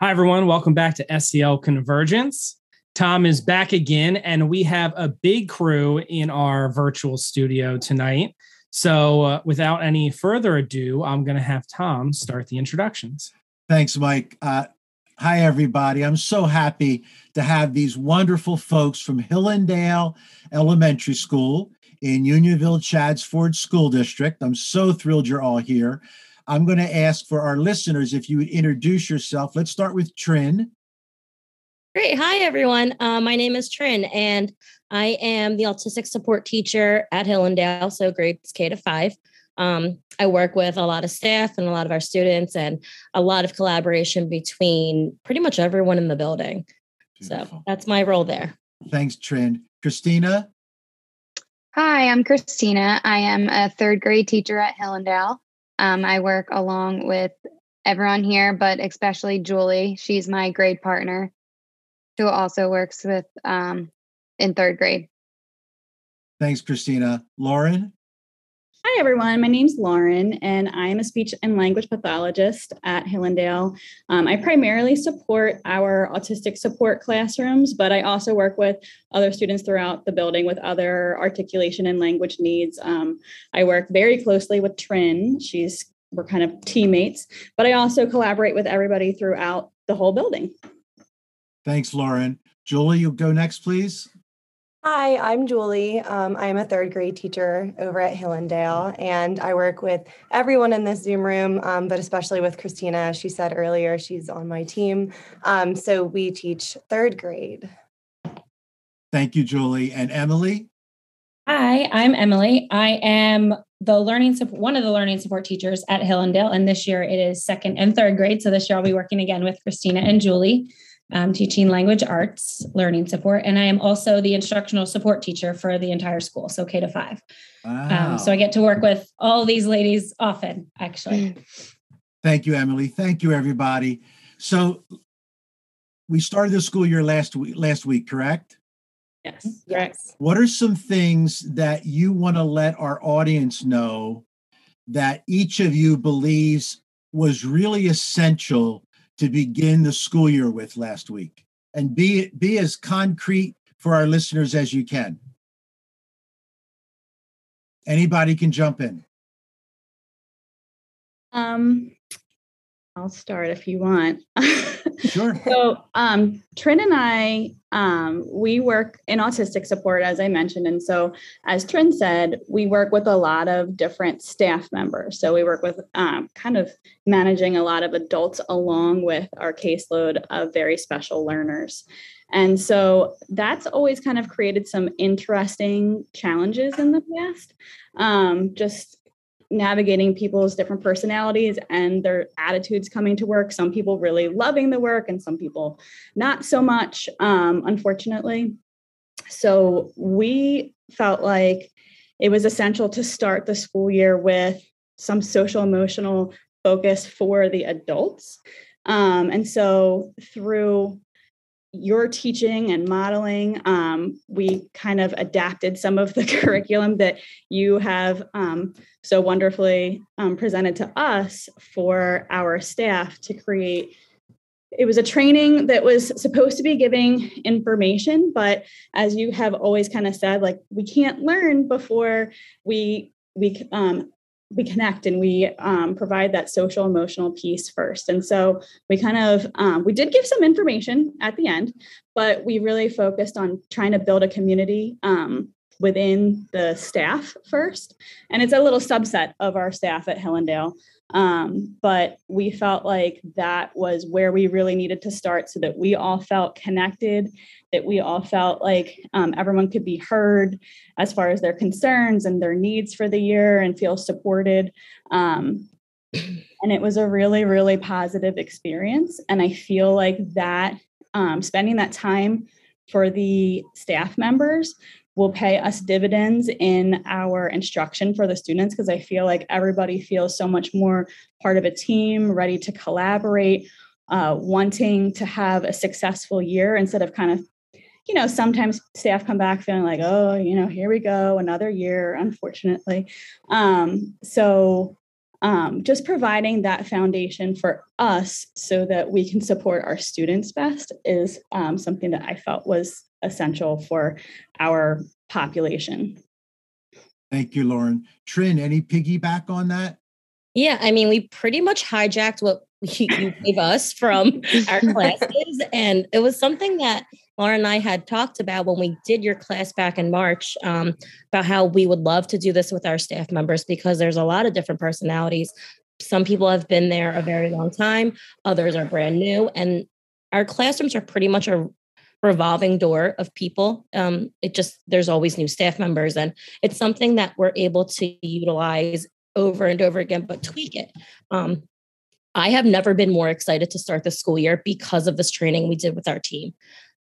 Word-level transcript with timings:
Hi, 0.00 0.10
everyone. 0.10 0.48
Welcome 0.48 0.74
back 0.74 0.96
to 0.96 1.20
SEL 1.20 1.58
Convergence. 1.58 2.58
Tom 2.96 3.24
is 3.24 3.40
back 3.40 3.72
again, 3.72 4.16
and 4.16 4.48
we 4.48 4.64
have 4.64 4.92
a 4.96 5.08
big 5.08 5.48
crew 5.48 6.02
in 6.08 6.30
our 6.30 6.72
virtual 6.72 7.16
studio 7.16 7.78
tonight. 7.78 8.34
So, 8.70 9.22
uh, 9.22 9.42
without 9.44 9.84
any 9.84 10.10
further 10.10 10.56
ado, 10.56 11.04
I'm 11.04 11.22
going 11.22 11.36
to 11.36 11.42
have 11.42 11.68
Tom 11.68 12.12
start 12.12 12.48
the 12.48 12.58
introductions. 12.58 13.32
Thanks, 13.68 13.96
Mike. 13.96 14.36
Uh, 14.42 14.66
hi, 15.16 15.42
everybody. 15.42 16.04
I'm 16.04 16.16
so 16.16 16.46
happy 16.46 17.04
to 17.34 17.42
have 17.42 17.72
these 17.72 17.96
wonderful 17.96 18.56
folks 18.56 19.00
from 19.00 19.22
Hillendale 19.22 20.16
Elementary 20.52 21.14
School 21.14 21.70
in 22.02 22.24
Unionville 22.24 22.80
Chadds 22.80 23.24
Ford 23.24 23.54
School 23.54 23.90
District. 23.90 24.42
I'm 24.42 24.56
so 24.56 24.92
thrilled 24.92 25.28
you're 25.28 25.40
all 25.40 25.58
here. 25.58 26.02
I'm 26.46 26.66
going 26.66 26.78
to 26.78 26.96
ask 26.96 27.26
for 27.26 27.40
our 27.40 27.56
listeners 27.56 28.12
if 28.12 28.28
you 28.28 28.38
would 28.38 28.48
introduce 28.48 29.08
yourself. 29.08 29.56
Let's 29.56 29.70
start 29.70 29.94
with 29.94 30.14
Trin. 30.14 30.72
Great. 31.94 32.18
Hi, 32.18 32.38
everyone. 32.38 32.94
Uh, 33.00 33.20
my 33.20 33.36
name 33.36 33.54
is 33.56 33.70
Trin, 33.70 34.04
and 34.04 34.52
I 34.90 35.16
am 35.20 35.56
the 35.56 35.64
autistic 35.64 36.06
support 36.06 36.44
teacher 36.44 37.06
at 37.12 37.26
Hillendale, 37.26 37.90
so 37.90 38.10
grades 38.10 38.52
K 38.52 38.68
to 38.68 38.76
five. 38.76 39.12
Um, 39.56 39.98
I 40.18 40.26
work 40.26 40.56
with 40.56 40.76
a 40.76 40.84
lot 40.86 41.04
of 41.04 41.10
staff 41.10 41.56
and 41.56 41.68
a 41.68 41.70
lot 41.70 41.86
of 41.86 41.92
our 41.92 42.00
students, 42.00 42.56
and 42.56 42.84
a 43.14 43.22
lot 43.22 43.44
of 43.44 43.54
collaboration 43.54 44.28
between 44.28 45.16
pretty 45.24 45.40
much 45.40 45.60
everyone 45.60 45.98
in 45.98 46.08
the 46.08 46.16
building. 46.16 46.66
Beautiful. 47.20 47.58
So 47.58 47.62
that's 47.66 47.86
my 47.86 48.02
role 48.02 48.24
there. 48.24 48.58
Thanks, 48.90 49.14
Trin. 49.16 49.62
Christina? 49.80 50.50
Hi, 51.76 52.08
I'm 52.08 52.24
Christina. 52.24 53.00
I 53.04 53.18
am 53.18 53.48
a 53.48 53.70
third 53.70 54.00
grade 54.00 54.28
teacher 54.28 54.58
at 54.58 54.74
Hillendale. 54.76 55.38
Um, 55.78 56.04
I 56.04 56.20
work 56.20 56.48
along 56.50 57.06
with 57.06 57.32
everyone 57.84 58.24
here, 58.24 58.52
but 58.52 58.80
especially 58.80 59.40
Julie. 59.40 59.96
She's 59.96 60.28
my 60.28 60.50
grade 60.50 60.82
partner 60.82 61.32
who 62.18 62.26
also 62.26 62.68
works 62.68 63.04
with 63.04 63.26
um, 63.44 63.90
in 64.38 64.54
third 64.54 64.78
grade. 64.78 65.08
Thanks, 66.40 66.60
Christina. 66.60 67.24
Lauren? 67.38 67.92
Hi, 68.86 69.00
everyone. 69.00 69.40
My 69.40 69.48
name's 69.48 69.76
Lauren, 69.78 70.34
and 70.34 70.68
I'm 70.68 70.98
a 70.98 71.04
speech 71.04 71.34
and 71.42 71.56
language 71.56 71.88
pathologist 71.88 72.74
at 72.82 73.06
Hillendale. 73.06 73.74
Um, 74.10 74.28
I 74.28 74.36
primarily 74.36 74.94
support 74.94 75.62
our 75.64 76.10
autistic 76.12 76.58
support 76.58 77.00
classrooms, 77.00 77.72
but 77.72 77.92
I 77.92 78.02
also 78.02 78.34
work 78.34 78.58
with 78.58 78.76
other 79.10 79.32
students 79.32 79.62
throughout 79.62 80.04
the 80.04 80.12
building 80.12 80.44
with 80.44 80.58
other 80.58 81.18
articulation 81.18 81.86
and 81.86 81.98
language 81.98 82.36
needs. 82.38 82.78
Um, 82.82 83.18
I 83.54 83.64
work 83.64 83.88
very 83.88 84.22
closely 84.22 84.60
with 84.60 84.76
Trin. 84.76 85.40
She's 85.40 85.86
we're 86.12 86.26
kind 86.26 86.44
of 86.44 86.60
teammates, 86.66 87.26
but 87.56 87.64
I 87.64 87.72
also 87.72 88.06
collaborate 88.06 88.54
with 88.54 88.66
everybody 88.66 89.12
throughout 89.12 89.70
the 89.86 89.94
whole 89.94 90.12
building. 90.12 90.52
Thanks, 91.64 91.94
Lauren. 91.94 92.38
Julie, 92.66 92.98
you 92.98 93.12
go 93.12 93.32
next, 93.32 93.60
please. 93.60 94.10
Hi, 94.86 95.16
I'm 95.16 95.46
Julie. 95.46 96.00
Um, 96.00 96.36
I 96.36 96.48
am 96.48 96.58
a 96.58 96.64
third 96.66 96.92
grade 96.92 97.16
teacher 97.16 97.72
over 97.78 98.00
at 98.00 98.14
Hillendale, 98.14 98.94
and 98.98 99.40
I 99.40 99.54
work 99.54 99.80
with 99.80 100.02
everyone 100.30 100.74
in 100.74 100.84
this 100.84 101.02
Zoom 101.02 101.22
room, 101.22 101.58
um, 101.62 101.88
but 101.88 101.98
especially 101.98 102.42
with 102.42 102.58
Christina. 102.58 102.98
As 102.98 103.16
she 103.16 103.30
said 103.30 103.54
earlier, 103.56 103.98
she's 103.98 104.28
on 104.28 104.46
my 104.46 104.62
team. 104.62 105.10
Um, 105.44 105.74
so 105.74 106.04
we 106.04 106.30
teach 106.32 106.76
third 106.90 107.16
grade. 107.16 107.66
Thank 109.10 109.34
you, 109.34 109.42
Julie. 109.42 109.90
And 109.90 110.10
Emily? 110.10 110.68
Hi, 111.48 111.88
I'm 111.90 112.14
Emily. 112.14 112.68
I 112.70 113.00
am 113.02 113.54
the 113.80 113.98
learning 113.98 114.36
support, 114.36 114.60
one 114.60 114.76
of 114.76 114.84
the 114.84 114.92
learning 114.92 115.18
support 115.18 115.46
teachers 115.46 115.82
at 115.88 116.02
Hillendale, 116.02 116.54
and 116.54 116.68
this 116.68 116.86
year 116.86 117.02
it 117.02 117.18
is 117.18 117.42
second 117.42 117.78
and 117.78 117.96
third 117.96 118.18
grade. 118.18 118.42
So 118.42 118.50
this 118.50 118.68
year 118.68 118.76
I'll 118.76 118.84
be 118.84 118.92
working 118.92 119.20
again 119.20 119.44
with 119.44 119.58
Christina 119.62 120.00
and 120.00 120.20
Julie 120.20 120.68
um, 121.14 121.32
teaching 121.32 121.68
language 121.68 122.02
arts, 122.02 122.66
learning 122.74 123.06
support, 123.06 123.42
and 123.44 123.58
I 123.58 123.62
am 123.64 123.80
also 123.80 124.20
the 124.20 124.34
instructional 124.34 124.84
support 124.84 125.22
teacher 125.22 125.54
for 125.54 125.78
the 125.78 125.90
entire 125.92 126.20
school, 126.20 126.48
so 126.48 126.64
K 126.64 126.80
to 126.80 126.88
five. 126.88 127.22
Wow. 127.64 128.12
Um, 128.12 128.18
so 128.18 128.32
I 128.32 128.36
get 128.36 128.52
to 128.52 128.60
work 128.60 128.82
with 128.82 129.10
all 129.18 129.44
these 129.44 129.66
ladies 129.66 130.12
often, 130.18 130.70
actually. 130.78 131.36
Thank 132.22 132.46
you, 132.46 132.54
Emily. 132.54 132.88
Thank 132.88 133.22
you, 133.22 133.32
everybody. 133.32 134.02
So 134.38 134.84
we 136.08 136.20
started 136.20 136.52
the 136.52 136.60
school 136.60 136.84
year 136.84 137.02
last 137.02 137.36
week. 137.36 137.54
Last 137.56 137.86
week, 137.86 138.08
correct? 138.08 138.58
Yes, 139.24 139.62
correct. 139.68 139.98
What 140.18 140.36
are 140.36 140.46
some 140.46 140.74
things 140.74 141.40
that 141.54 141.86
you 141.86 142.12
want 142.12 142.36
to 142.36 142.42
let 142.42 142.78
our 142.78 143.02
audience 143.02 143.64
know 143.64 144.24
that 144.88 145.22
each 145.26 145.60
of 145.60 145.74
you 145.74 145.96
believes 145.96 146.82
was 147.12 147.44
really 147.44 147.86
essential 147.86 148.84
to 149.18 149.28
begin 149.28 149.82
the 149.82 149.92
school 149.92 150.28
year 150.28 150.50
with 150.50 150.76
last 150.76 151.10
week 151.10 151.44
and 151.74 151.94
be 151.94 152.28
be 152.38 152.58
as 152.58 152.76
concrete 152.76 153.54
for 153.78 153.94
our 153.94 154.06
listeners 154.06 154.54
as 154.54 154.72
you 154.72 154.84
can 154.84 155.18
anybody 157.86 158.34
can 158.34 158.50
jump 158.50 158.80
in 158.80 159.04
um 161.32 161.90
I'll 162.96 163.08
start 163.08 163.48
if 163.50 163.66
you 163.66 163.78
want. 163.78 164.22
Sure. 164.98 165.38
so, 165.44 165.84
um, 165.94 166.42
Trin 166.56 166.80
and 166.80 166.92
I, 166.94 167.50
um, 167.74 168.24
we 168.30 168.60
work 168.60 169.00
in 169.08 169.18
autistic 169.18 169.66
support, 169.66 170.04
as 170.04 170.20
I 170.20 170.28
mentioned. 170.28 170.68
And 170.68 170.80
so, 170.80 171.12
as 171.44 171.64
Trin 171.64 171.92
said, 171.92 172.40
we 172.48 172.66
work 172.66 172.92
with 172.92 173.08
a 173.08 173.16
lot 173.16 173.48
of 173.48 173.76
different 173.76 174.22
staff 174.22 174.70
members. 174.70 175.18
So, 175.18 175.34
we 175.34 175.42
work 175.42 175.62
with 175.62 175.80
um, 175.94 176.28
kind 176.36 176.56
of 176.56 176.70
managing 177.04 177.56
a 177.56 177.64
lot 177.64 177.82
of 177.82 177.92
adults 177.92 178.40
along 178.48 179.02
with 179.02 179.28
our 179.38 179.52
caseload 179.52 180.22
of 180.30 180.54
very 180.54 180.76
special 180.76 181.26
learners. 181.26 181.84
And 182.32 182.60
so, 182.60 183.16
that's 183.28 183.66
always 183.66 183.98
kind 183.98 184.20
of 184.20 184.28
created 184.28 184.68
some 184.68 184.90
interesting 184.96 186.04
challenges 186.14 186.78
in 186.78 186.92
the 186.92 187.02
past. 187.16 187.54
Um, 187.96 188.54
just 188.54 188.98
navigating 189.54 190.14
people's 190.14 190.54
different 190.54 190.82
personalities 190.82 191.58
and 191.70 192.02
their 192.02 192.28
attitudes 192.38 192.88
coming 192.88 193.16
to 193.16 193.26
work. 193.26 193.52
Some 193.52 193.72
people 193.72 193.98
really 193.98 194.28
loving 194.28 194.70
the 194.70 194.80
work, 194.80 195.08
and 195.08 195.22
some 195.22 195.38
people 195.38 195.78
not 196.14 196.44
so 196.44 196.60
much, 196.60 197.08
um, 197.20 197.62
unfortunately. 197.66 198.54
So 199.28 199.92
we 199.96 200.74
felt 200.92 201.22
like 201.22 201.70
it 202.20 202.28
was 202.28 202.44
essential 202.44 202.88
to 202.90 203.04
start 203.04 203.46
the 203.46 203.54
school 203.54 203.90
year 203.90 204.16
with 204.16 204.62
some 204.96 205.22
social 205.22 205.62
emotional 205.62 206.34
focus 206.62 207.06
for 207.06 207.48
the 207.48 207.64
adults. 207.64 208.40
Um, 208.86 209.30
and 209.30 209.46
so 209.46 210.12
through 210.32 211.00
your 211.74 212.08
teaching 212.08 212.70
and 212.70 212.88
modeling, 212.88 213.60
um, 213.64 214.20
we 214.28 214.68
kind 214.74 215.00
of 215.00 215.12
adapted 215.16 215.78
some 215.78 215.98
of 215.98 216.14
the 216.14 216.24
curriculum 216.40 216.98
that 216.98 217.18
you 217.48 217.78
have 217.78 218.22
um, 218.34 218.74
so 219.02 219.20
wonderfully 219.20 220.02
um, 220.18 220.36
presented 220.36 220.76
to 220.76 220.92
us 220.96 221.48
for 221.74 222.26
our 222.30 222.60
staff 222.60 223.20
to 223.22 223.34
create. 223.34 223.96
It 224.76 224.86
was 224.86 224.98
a 224.98 225.02
training 225.02 225.66
that 225.68 225.84
was 225.84 226.12
supposed 226.20 226.56
to 226.56 226.62
be 226.62 226.76
giving 226.76 227.30
information, 227.44 228.32
but 228.34 228.64
as 228.94 229.14
you 229.14 229.30
have 229.32 229.54
always 229.54 229.88
kind 229.88 230.06
of 230.06 230.16
said, 230.16 230.42
like 230.42 230.60
we 230.70 230.84
can't 230.84 231.20
learn 231.20 231.68
before 231.68 232.32
we 232.64 233.12
we 233.36 233.68
um, 233.72 234.12
we 234.56 234.64
connect 234.64 235.06
and 235.06 235.20
we 235.20 235.50
um, 235.58 235.94
provide 235.94 236.32
that 236.32 236.50
social 236.50 236.86
emotional 236.86 237.32
piece 237.32 237.70
first. 237.70 238.08
And 238.08 238.24
so 238.24 238.60
we 238.88 238.96
kind 238.96 239.18
of 239.18 239.50
um, 239.56 239.84
we 239.84 239.92
did 239.92 240.12
give 240.12 240.26
some 240.26 240.42
information 240.42 241.14
at 241.20 241.36
the 241.36 241.46
end 241.46 241.74
but 242.14 242.44
we 242.44 242.58
really 242.58 242.88
focused 242.88 243.36
on 243.36 243.60
trying 243.70 243.92
to 243.92 243.98
build 243.98 244.22
a 244.22 244.28
community 244.28 244.96
um, 245.02 245.48
within 245.80 246.48
the 246.52 246.74
staff 246.74 247.36
first 247.48 247.94
and 248.30 248.42
it's 248.42 248.52
a 248.52 248.60
little 248.60 248.80
subset 248.80 249.34
of 249.40 249.56
our 249.56 249.72
staff 249.72 250.08
at 250.08 250.18
hillendale 250.18 250.72
um, 251.12 251.76
but 251.82 252.16
we 252.28 252.50
felt 252.50 252.84
like 252.84 253.20
that 253.36 253.70
was 253.76 254.06
where 254.10 254.32
we 254.32 254.46
really 254.46 254.74
needed 254.74 255.02
to 255.02 255.10
start 255.10 255.48
so 255.48 255.60
that 255.60 255.76
we 255.76 255.94
all 255.94 256.20
felt 256.20 256.56
connected 256.56 257.30
that 257.74 257.84
we 257.84 257.98
all 257.98 258.22
felt 258.22 258.62
like 258.62 259.00
um, 259.14 259.34
everyone 259.36 259.68
could 259.68 259.84
be 259.84 259.96
heard 259.96 260.60
as 260.96 261.12
far 261.12 261.30
as 261.30 261.40
their 261.40 261.52
concerns 261.52 262.24
and 262.24 262.40
their 262.40 262.54
needs 262.54 262.94
for 262.94 263.08
the 263.08 263.20
year 263.20 263.60
and 263.60 263.76
feel 263.76 263.96
supported. 263.96 264.72
Um, 265.10 265.68
and 266.12 266.70
it 266.70 266.80
was 266.80 266.96
a 266.96 267.08
really, 267.08 267.44
really 267.44 267.76
positive 267.76 268.38
experience. 268.38 269.20
And 269.28 269.42
I 269.42 269.48
feel 269.48 269.92
like 269.92 270.18
that 270.34 270.78
um, 271.14 271.42
spending 271.42 271.76
that 271.76 271.90
time 271.90 272.46
for 272.88 273.10
the 273.10 273.64
staff 273.74 274.16
members 274.16 274.76
will 275.16 275.30
pay 275.30 275.58
us 275.58 275.80
dividends 275.80 276.48
in 276.60 277.02
our 277.06 277.46
instruction 277.48 278.14
for 278.14 278.26
the 278.26 278.36
students 278.36 278.74
because 278.74 278.88
I 278.88 278.98
feel 278.98 279.24
like 279.24 279.46
everybody 279.48 280.00
feels 280.00 280.36
so 280.36 280.48
much 280.48 280.74
more 280.74 281.08
part 281.42 281.56
of 281.56 281.64
a 281.64 281.70
team, 281.70 282.32
ready 282.32 282.58
to 282.58 282.72
collaborate, 282.72 283.68
uh, 284.08 284.36
wanting 284.38 285.12
to 285.14 285.26
have 285.26 285.64
a 285.64 285.72
successful 285.72 286.42
year 286.42 286.76
instead 286.76 287.02
of 287.02 287.14
kind 287.14 287.30
of 287.30 287.46
you 288.06 288.14
know, 288.14 288.26
sometimes 288.26 288.82
staff 288.94 289.26
come 289.26 289.38
back 289.38 289.62
feeling 289.62 289.82
like, 289.82 290.00
oh, 290.02 290.34
you 290.34 290.54
know, 290.54 290.66
here 290.66 290.90
we 290.90 290.98
go, 290.98 291.38
another 291.38 291.70
year, 291.70 292.14
unfortunately. 292.14 293.10
Um, 293.48 294.14
so 294.22 294.98
um, 295.40 295.84
just 295.84 296.04
providing 296.04 296.62
that 296.62 296.86
foundation 296.86 297.54
for 297.56 297.84
us 297.98 298.46
so 298.56 298.86
that 298.86 299.10
we 299.10 299.28
can 299.28 299.40
support 299.40 299.84
our 299.84 299.98
students 299.98 300.52
best 300.52 300.92
is 301.04 301.38
um, 301.52 301.78
something 301.78 302.10
that 302.10 302.22
I 302.22 302.34
felt 302.34 302.66
was 302.66 303.04
essential 303.24 303.80
for 303.80 304.18
our 304.60 305.02
population. 305.28 306.22
Thank 307.30 307.56
you, 307.56 307.64
Lauren. 307.64 308.06
Trin, 308.26 308.58
any 308.58 308.80
piggyback 308.80 309.50
on 309.50 309.68
that? 309.68 309.98
Yeah, 310.54 310.78
I 310.80 310.92
mean, 310.92 311.08
we 311.08 311.26
pretty 311.28 311.60
much 311.60 311.84
hijacked 311.84 312.42
what 312.42 312.62
you, 312.80 313.08
gave 313.08 313.58
us 313.58 313.92
from 313.92 314.42
our 314.68 314.80
classes. 314.92 315.62
And 315.72 316.06
it 316.12 316.20
was 316.20 316.38
something 316.38 316.76
that 316.76 317.06
Laura 317.36 317.54
and 317.54 317.66
I 317.66 317.80
had 317.80 318.06
talked 318.06 318.38
about 318.38 318.66
when 318.66 318.78
we 318.78 318.96
did 319.04 319.24
your 319.24 319.34
class 319.34 319.72
back 319.72 319.98
in 319.98 320.10
March 320.10 320.56
um, 320.62 320.94
about 321.32 321.44
how 321.44 321.64
we 321.64 321.86
would 321.86 322.00
love 322.00 322.26
to 322.28 322.38
do 322.38 322.52
this 322.52 322.70
with 322.70 322.86
our 322.86 322.98
staff 322.98 323.32
members 323.32 323.64
because 323.64 323.98
there's 323.98 324.16
a 324.16 324.24
lot 324.24 324.46
of 324.46 324.52
different 324.52 324.80
personalities. 324.80 325.52
Some 326.00 326.24
people 326.24 326.48
have 326.48 326.68
been 326.68 326.88
there 326.88 327.12
a 327.12 327.22
very 327.22 327.50
long 327.50 327.70
time, 327.70 328.12
others 328.44 328.76
are 328.76 328.84
brand 328.84 329.18
new. 329.18 329.48
And 329.56 329.86
our 330.32 330.44
classrooms 330.44 330.94
are 330.94 331.00
pretty 331.00 331.28
much 331.28 331.48
a 331.48 331.68
revolving 332.24 332.78
door 332.78 333.14
of 333.18 333.32
people. 333.34 333.86
Um, 333.94 334.30
it 334.42 334.54
just, 334.54 334.78
there's 334.86 335.08
always 335.08 335.38
new 335.38 335.46
staff 335.46 335.78
members. 335.78 336.16
And 336.16 336.32
it's 336.62 336.76
something 336.76 337.14
that 337.16 337.34
we're 337.36 337.52
able 337.54 337.84
to 337.84 338.26
utilize 338.26 339.06
over 339.36 339.66
and 339.66 339.80
over 339.82 340.00
again, 340.00 340.22
but 340.26 340.42
tweak 340.42 340.74
it. 340.74 340.90
Um, 341.30 341.62
I 342.34 342.50
have 342.50 342.64
never 342.64 342.94
been 342.94 343.12
more 343.12 343.28
excited 343.28 343.70
to 343.70 343.78
start 343.78 344.02
the 344.02 344.10
school 344.10 344.38
year 344.38 344.60
because 344.64 345.06
of 345.06 345.16
this 345.16 345.30
training 345.30 345.68
we 345.68 345.76
did 345.76 345.94
with 345.94 346.08
our 346.08 346.18
team. 346.18 346.52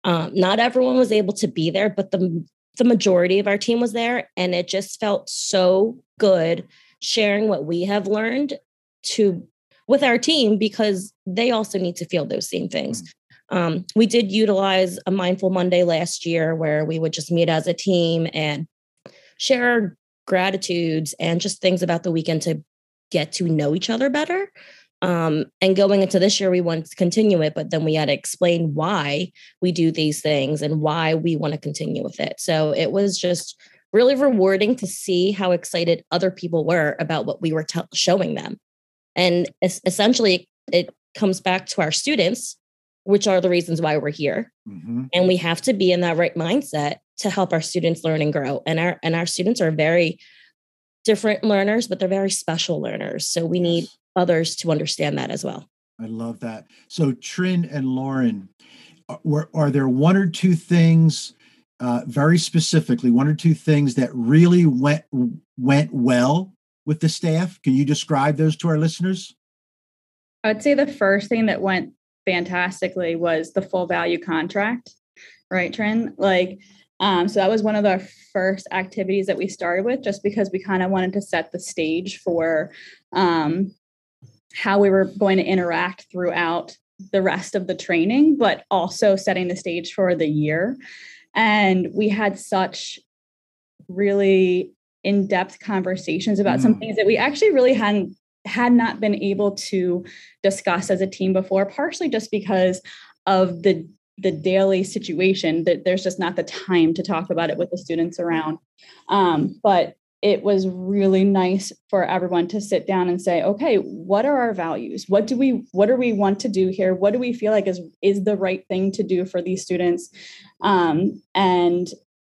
Um, 0.03 0.31
not 0.33 0.59
everyone 0.59 0.97
was 0.97 1.11
able 1.11 1.33
to 1.35 1.47
be 1.47 1.69
there, 1.69 1.89
but 1.89 2.11
the 2.11 2.43
the 2.77 2.83
majority 2.85 3.37
of 3.37 3.47
our 3.47 3.57
team 3.57 3.81
was 3.81 3.91
there, 3.91 4.29
and 4.37 4.55
it 4.55 4.67
just 4.69 4.97
felt 4.99 5.29
so 5.29 6.01
good 6.19 6.65
sharing 7.01 7.49
what 7.49 7.65
we 7.65 7.83
have 7.83 8.07
learned 8.07 8.53
to 9.03 9.45
with 9.87 10.03
our 10.03 10.17
team 10.17 10.57
because 10.57 11.13
they 11.25 11.51
also 11.51 11.77
need 11.77 11.97
to 11.97 12.05
feel 12.05 12.25
those 12.25 12.49
same 12.49 12.69
things. 12.69 13.13
Um, 13.51 13.85
we 13.95 14.05
did 14.05 14.31
utilize 14.31 14.97
a 15.05 15.11
mindful 15.11 15.49
Monday 15.49 15.83
last 15.83 16.25
year 16.25 16.55
where 16.55 16.85
we 16.85 16.97
would 16.97 17.13
just 17.13 17.31
meet 17.31 17.49
as 17.49 17.67
a 17.67 17.73
team 17.73 18.27
and 18.33 18.65
share 19.37 19.97
gratitudes 20.25 21.13
and 21.19 21.41
just 21.41 21.61
things 21.61 21.83
about 21.83 22.03
the 22.03 22.11
weekend 22.11 22.41
to 22.43 22.63
get 23.11 23.33
to 23.33 23.47
know 23.47 23.75
each 23.75 23.89
other 23.89 24.09
better. 24.09 24.49
Um, 25.01 25.45
and 25.59 25.75
going 25.75 26.01
into 26.01 26.19
this 26.19 26.39
year, 26.39 26.51
we 26.51 26.61
wanted 26.61 26.85
to 26.85 26.95
continue 26.95 27.41
it, 27.41 27.53
but 27.55 27.71
then 27.71 27.83
we 27.83 27.95
had 27.95 28.05
to 28.05 28.13
explain 28.13 28.73
why 28.73 29.31
we 29.61 29.71
do 29.71 29.91
these 29.91 30.21
things 30.21 30.61
and 30.61 30.79
why 30.79 31.15
we 31.15 31.35
want 31.35 31.53
to 31.53 31.59
continue 31.59 32.03
with 32.03 32.19
it. 32.19 32.35
So 32.39 32.73
it 32.73 32.91
was 32.91 33.19
just 33.19 33.59
really 33.91 34.15
rewarding 34.15 34.75
to 34.77 34.87
see 34.87 35.31
how 35.31 35.51
excited 35.51 36.05
other 36.11 36.31
people 36.31 36.65
were 36.65 36.95
about 36.99 37.25
what 37.25 37.41
we 37.41 37.51
were 37.51 37.63
t- 37.63 37.81
showing 37.93 38.35
them. 38.35 38.57
And 39.15 39.49
es- 39.61 39.81
essentially, 39.85 40.47
it 40.71 40.93
comes 41.15 41.41
back 41.41 41.65
to 41.67 41.81
our 41.81 41.91
students, 41.91 42.57
which 43.03 43.27
are 43.27 43.41
the 43.41 43.49
reasons 43.49 43.81
why 43.81 43.97
we're 43.97 44.09
here. 44.09 44.51
Mm-hmm. 44.67 45.05
And 45.13 45.27
we 45.27 45.37
have 45.37 45.61
to 45.63 45.73
be 45.73 45.91
in 45.91 46.01
that 46.01 46.17
right 46.17 46.35
mindset 46.35 46.97
to 47.17 47.29
help 47.29 47.53
our 47.53 47.61
students 47.61 48.03
learn 48.03 48.21
and 48.21 48.33
grow. 48.33 48.61
And 48.65 48.79
our 48.79 48.99
and 49.03 49.15
our 49.15 49.25
students 49.25 49.61
are 49.61 49.71
very 49.71 50.19
different 51.03 51.43
learners, 51.43 51.87
but 51.87 51.99
they're 51.99 52.07
very 52.07 52.29
special 52.29 52.81
learners. 52.81 53.27
So 53.27 53.45
we 53.45 53.59
need 53.59 53.87
others 54.15 54.55
to 54.57 54.71
understand 54.71 55.17
that 55.17 55.31
as 55.31 55.43
well. 55.43 55.67
I 55.99 56.05
love 56.05 56.39
that. 56.39 56.65
So, 56.87 57.11
Trin 57.13 57.65
and 57.65 57.85
Lauren, 57.85 58.49
are, 59.09 59.49
are 59.53 59.69
there 59.69 59.87
one 59.87 60.17
or 60.17 60.27
two 60.27 60.55
things, 60.55 61.33
uh, 61.79 62.01
very 62.07 62.37
specifically, 62.37 63.11
one 63.11 63.27
or 63.27 63.35
two 63.35 63.53
things 63.53 63.95
that 63.95 64.09
really 64.13 64.65
went 64.65 65.03
went 65.57 65.93
well 65.93 66.53
with 66.85 66.99
the 66.99 67.09
staff? 67.09 67.61
Can 67.61 67.73
you 67.73 67.85
describe 67.85 68.37
those 68.37 68.55
to 68.57 68.67
our 68.67 68.77
listeners? 68.77 69.35
I 70.43 70.53
would 70.53 70.63
say 70.63 70.73
the 70.73 70.87
first 70.87 71.29
thing 71.29 71.45
that 71.45 71.61
went 71.61 71.93
fantastically 72.25 73.15
was 73.15 73.53
the 73.53 73.61
full 73.61 73.87
value 73.87 74.19
contract, 74.19 74.91
right, 75.49 75.73
Trin? 75.73 76.13
Like, 76.17 76.59
um, 76.99 77.27
so 77.27 77.39
that 77.39 77.49
was 77.49 77.63
one 77.63 77.75
of 77.75 77.83
the 77.83 78.07
first 78.31 78.67
activities 78.71 79.25
that 79.25 79.37
we 79.37 79.47
started 79.47 79.85
with, 79.85 80.03
just 80.03 80.21
because 80.23 80.49
we 80.51 80.61
kind 80.61 80.83
of 80.83 80.91
wanted 80.91 81.13
to 81.13 81.21
set 81.21 81.51
the 81.51 81.59
stage 81.59 82.19
for 82.19 82.71
um, 83.11 83.73
how 84.53 84.79
we 84.79 84.89
were 84.89 85.05
going 85.17 85.37
to 85.37 85.43
interact 85.43 86.07
throughout 86.11 86.77
the 87.11 87.21
rest 87.21 87.55
of 87.55 87.65
the 87.65 87.75
training, 87.75 88.37
but 88.37 88.63
also 88.69 89.15
setting 89.15 89.47
the 89.47 89.55
stage 89.55 89.93
for 89.93 90.13
the 90.13 90.27
year. 90.27 90.77
And 91.33 91.87
we 91.95 92.09
had 92.09 92.37
such 92.37 92.99
really 93.87 94.73
in-depth 95.03 95.59
conversations 95.59 96.39
about 96.39 96.59
mm. 96.59 96.61
some 96.61 96.75
things 96.75 96.95
that 96.97 97.07
we 97.07 97.17
actually 97.17 97.51
really 97.51 97.73
hadn't 97.73 98.15
had 98.45 98.73
not 98.73 98.99
been 98.99 99.15
able 99.15 99.51
to 99.51 100.03
discuss 100.43 100.89
as 100.89 101.01
a 101.01 101.07
team 101.07 101.33
before 101.33 101.65
partially 101.65 102.09
just 102.09 102.31
because 102.31 102.81
of 103.25 103.63
the 103.63 103.87
the 104.17 104.31
daily 104.31 104.83
situation 104.83 105.63
that 105.63 105.83
there's 105.83 106.03
just 106.03 106.19
not 106.19 106.35
the 106.35 106.43
time 106.43 106.93
to 106.93 107.01
talk 107.01 107.29
about 107.29 107.49
it 107.49 107.57
with 107.57 107.71
the 107.71 107.77
students 107.77 108.19
around. 108.19 108.59
Um, 109.09 109.59
but 109.63 109.95
it 110.21 110.43
was 110.43 110.67
really 110.67 111.23
nice 111.23 111.71
for 111.89 112.05
everyone 112.05 112.47
to 112.47 112.61
sit 112.61 112.85
down 112.85 113.09
and 113.09 113.19
say 113.19 113.41
okay 113.41 113.77
what 113.77 114.25
are 114.25 114.37
our 114.37 114.53
values? 114.53 115.05
What 115.07 115.27
do 115.27 115.35
we 115.35 115.65
what 115.71 115.87
do 115.87 115.95
we 115.95 116.13
want 116.13 116.39
to 116.41 116.49
do 116.49 116.67
here? 116.67 116.93
What 116.93 117.13
do 117.13 117.19
we 117.19 117.33
feel 117.33 117.51
like 117.51 117.67
is 117.67 117.79
is 118.01 118.23
the 118.23 118.37
right 118.37 118.65
thing 118.67 118.91
to 118.93 119.03
do 119.03 119.25
for 119.25 119.41
these 119.41 119.63
students? 119.63 120.09
Um, 120.61 121.21
and 121.33 121.87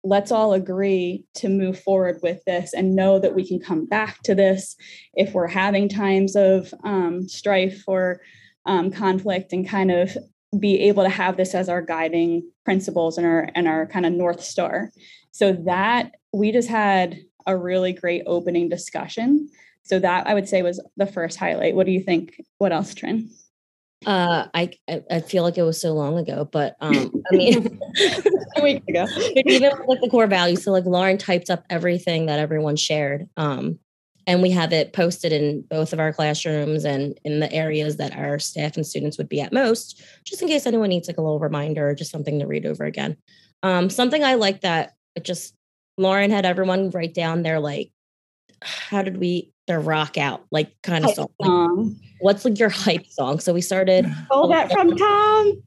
let's 0.04 0.32
all 0.32 0.54
agree 0.54 1.26
to 1.36 1.50
move 1.50 1.80
forward 1.80 2.20
with 2.22 2.44
this 2.46 2.74
and 2.74 2.96
know 2.96 3.20
that 3.20 3.36
we 3.36 3.46
can 3.46 3.60
come 3.60 3.86
back 3.86 4.22
to 4.24 4.34
this 4.36 4.76
if 5.14 5.34
we're 5.34 5.48
having 5.48 5.90
times 5.90 6.36
of 6.36 6.74
um, 6.84 7.28
strife 7.28 7.84
or 7.88 8.22
um, 8.66 8.92
conflict 8.92 9.54
and 9.54 9.68
kind 9.68 9.92
of 9.92 10.16
be 10.58 10.80
able 10.82 11.04
to 11.04 11.10
have 11.10 11.36
this 11.36 11.54
as 11.54 11.68
our 11.68 11.82
guiding 11.82 12.50
principles 12.64 13.18
and 13.18 13.28
our 13.28 13.50
and 13.54 13.68
our 13.68 13.86
kind 13.86 14.06
of 14.06 14.14
north 14.14 14.42
star 14.42 14.92
so 15.32 15.54
that 15.54 16.12
we 16.34 16.52
just 16.52 16.70
had 16.70 17.20
a 17.46 17.56
really 17.56 17.94
great 17.94 18.24
opening 18.26 18.70
discussion. 18.70 19.50
So 19.84 20.00
that 20.00 20.28
I 20.28 20.34
would 20.34 20.50
say 20.50 20.62
was 20.62 20.84
the 20.98 21.06
first 21.06 21.38
highlight. 21.38 21.76
What 21.76 21.86
do 21.86 21.94
you 21.94 22.02
think? 22.02 22.42
What 22.58 22.74
else, 22.74 22.94
Trin? 22.94 23.30
Uh, 24.06 24.48
I 24.54 24.72
I 25.12 25.22
feel 25.22 25.44
like 25.44 25.58
it 25.58 25.64
was 25.64 25.82
so 25.82 25.94
long 25.94 26.18
ago, 26.18 26.48
but 26.52 26.76
um, 26.82 27.12
I 27.32 27.36
mean, 27.36 27.80
a 28.56 28.62
week 28.62 28.84
ago. 28.88 29.06
even 29.46 29.72
like 29.88 30.02
the 30.02 30.10
core 30.10 30.28
values. 30.28 30.64
So 30.64 30.72
like 30.72 30.86
Lauren 30.86 31.18
typed 31.18 31.50
up 31.50 31.64
everything 31.70 32.28
that 32.28 32.40
everyone 32.40 32.76
shared, 32.76 33.28
um, 33.38 33.80
and 34.28 34.42
we 34.42 34.52
have 34.52 34.72
it 34.72 34.94
posted 34.94 35.34
in 35.34 35.62
both 35.62 35.94
of 35.94 36.00
our 36.00 36.14
classrooms 36.14 36.86
and 36.86 37.20
in 37.24 37.40
the 37.40 37.52
areas 37.52 37.98
that 37.98 38.16
our 38.16 38.38
staff 38.40 38.76
and 38.76 38.86
students 38.86 39.18
would 39.18 39.30
be 39.30 39.42
at 39.42 39.52
most, 39.52 40.02
just 40.24 40.42
in 40.42 40.48
case 40.48 40.66
anyone 40.68 40.90
needs 40.90 41.08
like 41.08 41.18
a 41.18 41.22
little 41.22 41.40
reminder 41.40 41.90
or 41.90 41.96
just 41.96 42.12
something 42.12 42.40
to 42.40 42.46
read 42.46 42.66
over 42.66 42.86
again. 42.86 43.18
Um, 43.64 43.90
something 43.90 44.24
I 44.24 44.36
like 44.36 44.62
that 44.62 44.94
it 45.16 45.24
just 45.26 45.56
Lauren 45.98 46.30
had 46.30 46.46
everyone 46.46 46.92
write 46.92 47.14
down 47.14 47.42
their 47.42 47.60
like, 47.60 47.92
how 48.62 49.02
did 49.02 49.18
we 49.18 49.52
their 49.68 49.80
rock 49.82 50.18
out 50.18 50.46
like 50.50 50.72
kind 50.82 51.06
of 51.06 51.14
song. 51.14 51.28
song. 51.44 51.96
What's 52.20 52.46
like 52.46 52.58
your 52.58 52.70
hype 52.70 53.06
song? 53.06 53.40
So 53.40 53.54
we 53.54 53.62
started. 53.62 54.06
Oh, 54.32 54.48
that 54.48 54.72
from 54.72 54.96
Tom. 54.96 55.62